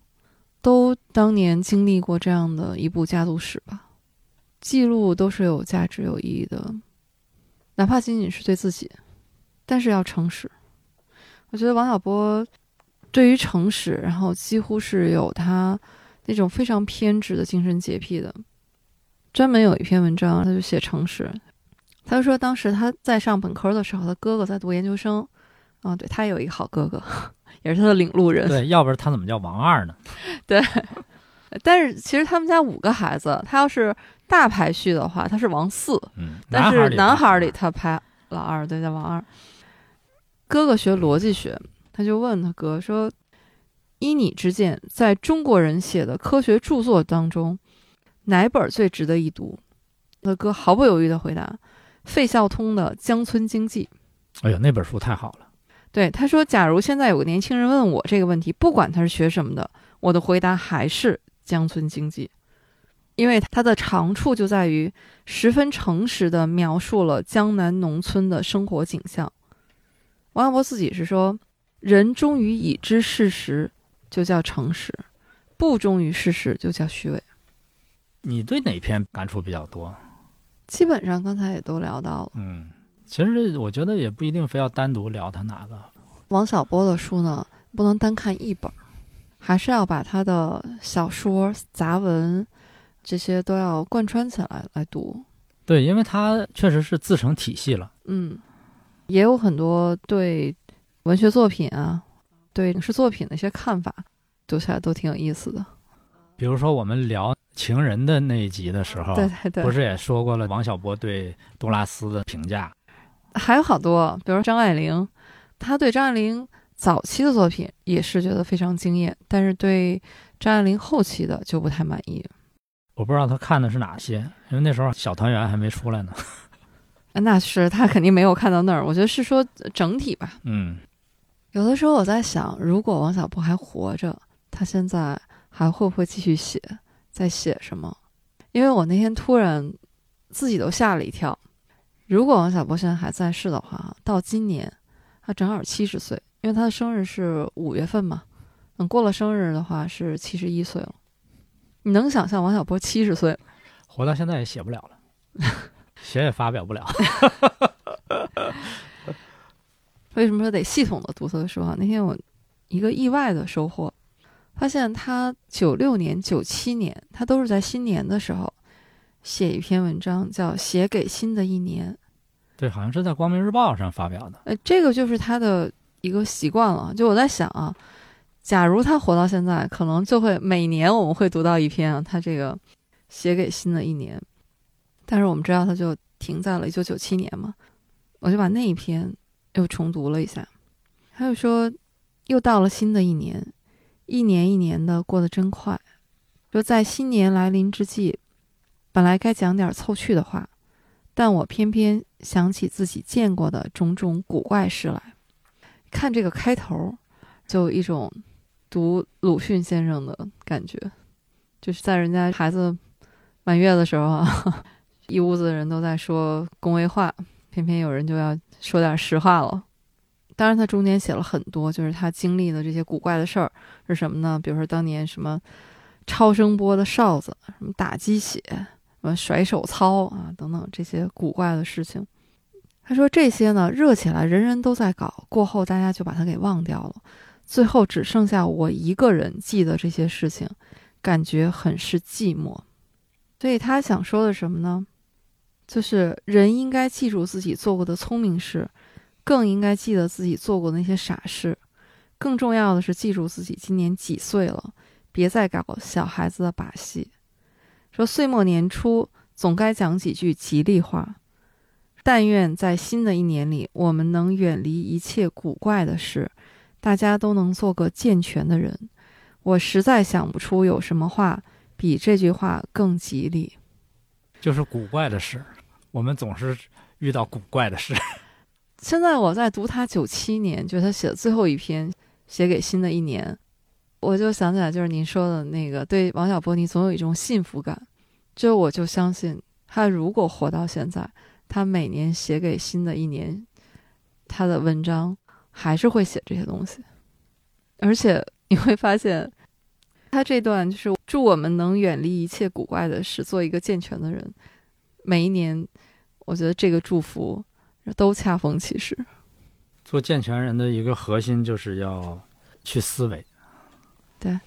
[0.67, 3.85] 都当年经历过这样的一部家族史吧，
[4.59, 6.75] 记录都是有价值、有意义的，
[7.75, 8.91] 哪怕仅仅是对自己，
[9.65, 10.51] 但是要诚实。
[11.51, 12.45] 我觉得王小波
[13.13, 15.79] 对于诚实，然后几乎是有他
[16.25, 18.35] 那种非常偏执的精神洁癖的。
[19.31, 21.31] 专门有一篇文章，他就写诚实，
[22.03, 25.25] 他就说当时他在上本科的时候，他哥哥在读研究生，
[25.83, 27.01] 啊，对他也有一个好哥哥。
[27.63, 29.95] 也是他的领路人，对，要不然他怎么叫王二呢？
[30.45, 30.61] 对，
[31.63, 33.95] 但是其实他们家五个孩子，他要是
[34.27, 39.23] 大排序的话，他是王四，嗯，但是男孩里里他排老二，对，叫王二。
[40.47, 41.59] 哥哥学逻辑学，
[41.91, 43.11] 他就问他哥说
[43.99, 47.59] ：“依你之见，在中国人写的科学著作当中，
[48.25, 49.59] 哪本最值得一读？”
[50.23, 51.57] 他哥毫不犹豫的回答
[52.05, 53.85] ：“费孝通的《江村经济》。”
[54.43, 55.46] 哎呀，那本书太好了。
[55.91, 59.69] 对他说：“假如现在有个年轻人问我这个问题，不管他是学什么的，
[59.99, 62.29] 我的回答还是乡村经济，
[63.15, 64.91] 因为他的长处就在于
[65.25, 69.31] 十分诚实的描述了江南农村的生活景象。”
[70.33, 71.39] 王小波自己是说
[71.79, 73.71] ：“人忠于已知事实，
[74.09, 74.91] 就叫诚实；
[75.57, 77.23] 不忠于事实，就叫虚伪。”
[78.21, 79.95] 你对哪篇感触比较多？
[80.67, 82.31] 基本上刚才也都聊到了。
[82.35, 82.69] 嗯。
[83.07, 85.79] 其实我觉得也不一定非要单独聊他哪个。
[86.27, 88.69] 王小波的书呢，不能单看一本，
[89.39, 92.45] 还是要把他的小说、杂文
[93.01, 95.23] 这些都要贯穿起来来读。
[95.65, 97.91] 对，因为他确实是自成体系了。
[98.05, 98.37] 嗯，
[99.07, 100.53] 也有很多对
[101.03, 102.03] 文学作品啊、
[102.51, 103.93] 对影视作品的一些看法，
[104.45, 105.65] 读起来都挺有意思的。
[106.35, 112.71] 比如说，我们聊情人的那一集的时候，对对对，不是也说过了王小波对杜拉斯的评价？
[113.37, 115.07] 还有好多，比如张爱玲，
[115.59, 120.01] 她对张爱玲早期的作品也是觉得非常惊艳，但是对
[120.39, 122.23] 张爱玲后期的就不太满意。
[122.95, 124.17] 我不知道他看的是哪些，
[124.49, 126.11] 因为那时候小团圆还没出来呢。
[127.13, 130.33] 那是他肯定没有看到那儿，我觉得是说整体吧。
[130.43, 130.77] 嗯，
[131.51, 134.19] 有的时候我在想，如果王小波还活着，
[134.51, 135.19] 他现在
[135.49, 136.61] 还会不会继续写，
[137.11, 137.95] 在写什么？
[138.51, 139.71] 因为我那天突然
[140.29, 141.37] 自己都吓了一跳。
[142.07, 144.71] 如果王小波现在还在世的话，到今年
[145.21, 148.23] 他正好七十岁，因为他的生日是五月份嘛。
[148.77, 150.95] 等过了生日的话，是七十一岁了。
[151.83, 153.37] 你能想象王小波七十岁
[153.87, 155.47] 活到现在也写不了了，
[156.01, 156.85] 写也发表不了。
[160.13, 161.75] 为什么说得系统的读他的书啊？
[161.77, 162.17] 那天我
[162.69, 163.93] 一个意外的收获，
[164.55, 168.51] 发现他九六年、九七年，他都是在新年的时候
[169.27, 171.91] 写一篇文章，叫《写给新的一年》。
[172.55, 174.39] 对，好像是在《光明日报》上发表的。
[174.45, 175.69] 呃，这个就是他的
[175.99, 176.93] 一个习惯了。
[176.95, 177.75] 就我在想啊，
[178.41, 182.57] 假如他活到现在，可能就会每年我们会读到一篇啊，他这个
[183.09, 184.17] 写给新的一年。
[185.05, 187.53] 但是我们知道，他就停在了一九九七年嘛，
[188.19, 189.13] 我就把那一篇。
[189.53, 190.47] 又重读了一下，
[191.15, 191.71] 他就说，
[192.27, 193.43] 又到了新的一年，
[194.05, 195.79] 一年一年的过得真快。
[196.51, 198.19] 就在新年来临之际，
[198.97, 200.49] 本来该讲点凑趣的话，
[201.13, 204.99] 但我偏偏想起自己见过的种种古怪事来。
[205.91, 206.97] 看这个开头，
[207.45, 208.11] 就有一种
[208.71, 210.79] 读鲁迅先生的感觉，
[211.61, 212.75] 就是在人家孩子
[213.43, 214.25] 满月的时候，
[215.09, 217.13] 一屋子的人都在说恭维话，
[217.51, 218.35] 偏偏有人就要。
[218.61, 219.63] 说点实话了，
[220.35, 223.51] 当然他中间写了很多，就是他经历的这些古怪的事儿
[223.85, 224.39] 是什么呢？
[224.41, 225.39] 比如说当年什么
[226.07, 228.41] 超声波的哨子，什么打鸡血，
[229.01, 232.05] 什么甩手操啊等等这些古怪的事情。
[232.83, 236.95] 他说这些呢热起来人人都在搞，过后大家就把它给忘掉了，
[237.45, 240.49] 最后只剩下我一个人记得这些事情，
[241.01, 242.57] 感觉很是寂寞。
[243.39, 244.85] 所以他想说的什么呢？
[245.67, 248.69] 就是人应该记住自己做过的聪明事，
[249.25, 251.57] 更应该记得自己做过那些傻事。
[252.17, 254.73] 更重要的是，记住自己今年几岁了，
[255.11, 257.11] 别再搞小孩子的把戏。
[257.97, 261.15] 说岁末年初总该讲几句吉利话。
[262.03, 266.29] 但愿在新的一年里，我们能远离一切古怪的事，
[266.79, 268.77] 大家都能做个健全的人。
[269.41, 271.41] 我实在想不出有什么话
[271.75, 273.53] 比这句话更吉利。
[274.39, 275.43] 就是古怪的事。
[275.89, 276.55] 我们总是
[276.99, 277.95] 遇到古怪的事。
[278.79, 281.91] 现在我在读他九七年，就是他写的最后一篇，
[282.27, 283.35] 写给新的一年，
[284.01, 287.86] 我就想起来，就是您说的那个，对王小波，你总有一种幸福感。
[288.37, 291.09] 就我就相信，他如果活到现在，
[291.49, 293.45] 他每年写给新的一年，
[294.29, 295.17] 他的文章
[295.51, 296.81] 还是会写这些东西。
[297.79, 299.29] 而且你会发现，
[300.11, 304.33] 他这段就是祝我们能远离一切古怪的事，做一个健全的人。
[305.03, 305.67] 每一年。
[306.27, 307.41] 我觉得这个祝福
[307.95, 308.93] 都恰逢其时。
[309.85, 312.21] 做健全人的一个核心就是要
[312.65, 313.25] 去思维，
[314.19, 314.37] 对，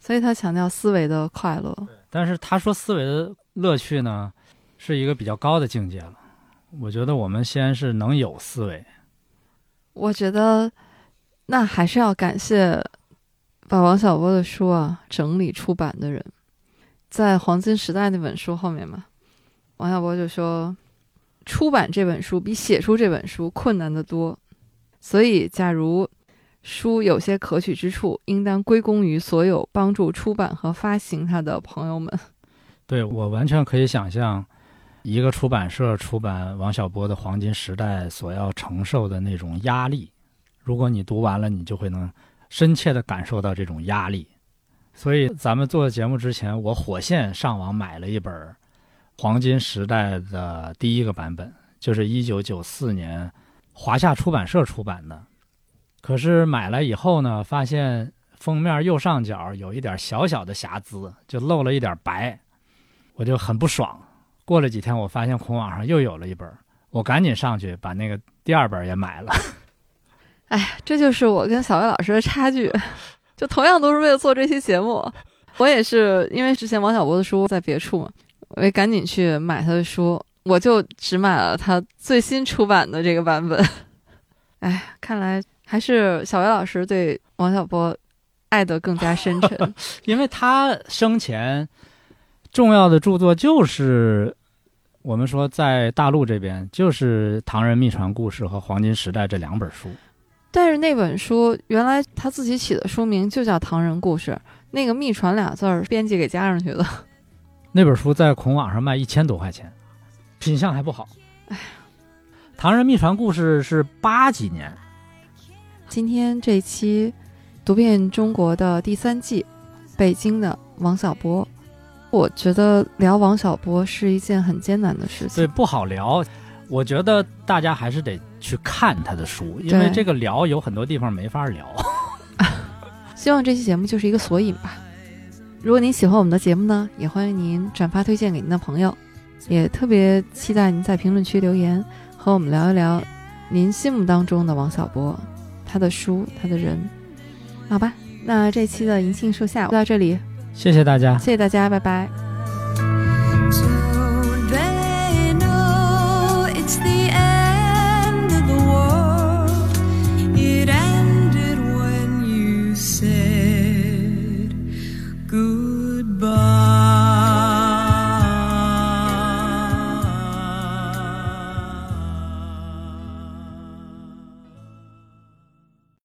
[0.00, 1.76] 所以他强调思维的快乐。
[2.10, 4.32] 但是他说思维的乐趣呢，
[4.76, 6.14] 是一个比较高的境界了。
[6.80, 8.84] 我觉得我们先是能有思维。
[9.92, 10.70] 我觉得
[11.46, 12.82] 那还是要感谢
[13.68, 16.24] 把王小波的书啊整理出版的人，
[17.10, 19.06] 在《黄金时代》那本书后面嘛，
[19.78, 20.76] 王小波就说。
[21.50, 24.38] 出版这本书比写出这本书困难得多，
[25.00, 26.06] 所以，假如
[26.62, 32.12] 书有些可取之处，应当归功于所有帮助出版和发行它的朋友们。
[32.86, 34.44] 对我完全可以想象，
[35.02, 40.10] 一个出版社出版王小波的《黄金时代》所要承受的那种压力。
[40.62, 42.10] 如果你读完了，你就会能
[42.48, 44.28] 深切地感受到这种压力。
[44.94, 48.54] 所以，咱们做节目之前，我火线上网买了一本。
[49.20, 53.28] 黄金时代的第一个版本就是一九九四年
[53.72, 55.20] 华夏出版社出版的，
[56.08, 62.40] 可是买来以后呢，发现封面右上角有一点小小的瑕疵，就露了一点白，
[63.16, 64.00] 我就很不爽。
[64.46, 66.50] 过了几天，我发现孔网上又有了一本，
[66.88, 69.30] 我赶紧上去把那个第二本也买了。
[70.48, 72.72] 哎，这就是我跟小魏老师的差距，
[73.36, 75.06] 就同样都是为了做这期节目，
[75.58, 78.10] 我也是因为之前王小波的书在别处嘛。
[78.56, 83.62] 我也赶紧去买他的书，我就只买了他最新出版的这个版本。
[84.60, 87.94] 哎，看来还是小薇老师对王小波
[88.48, 89.74] 爱得更加深沉，
[90.06, 91.68] 因为他生前
[92.50, 94.34] 重要的著作就是
[95.02, 99.90] 我们说在大陆这边就是《唐人秘传故事》和《黄金时代》这两本书。
[100.50, 104.32] 但是那本书原来他自己起的书名就叫《唐人故事》，
[104.70, 106.84] 那个“秘传”俩字儿编辑给加上去的。
[107.72, 109.70] 那本书在孔网上卖一千多块钱，
[110.38, 111.06] 品相还不好。
[111.48, 111.62] 哎呀，
[112.56, 114.72] 《唐人秘传故事》是八几年。
[115.88, 117.12] 今天这一期
[117.64, 119.44] 读遍中国的第三季，
[119.96, 121.46] 北京的王小波，
[122.10, 126.22] 我觉得聊王小波是一件很艰难的事情，对，不好聊。
[126.68, 131.66] 我觉得大家还是得去看他的书，因为这个聊有很多地方没法聊。
[133.16, 134.76] 希望这期节目就是一个索引吧。
[135.62, 138.96] 如果您喜欢我们的节目呢，也欢迎您转发推荐给您的朋友，
[139.48, 141.82] 也特别期待您在评论区留言
[142.16, 143.02] 和我们聊一聊
[143.48, 145.18] 您心目当中的王小波。
[145.70, 146.78] 他的书，他的人，
[147.68, 147.92] 好吧，
[148.24, 150.18] 那这期的银杏树下就到这里，
[150.54, 152.27] 谢谢大家，谢谢大家，拜拜。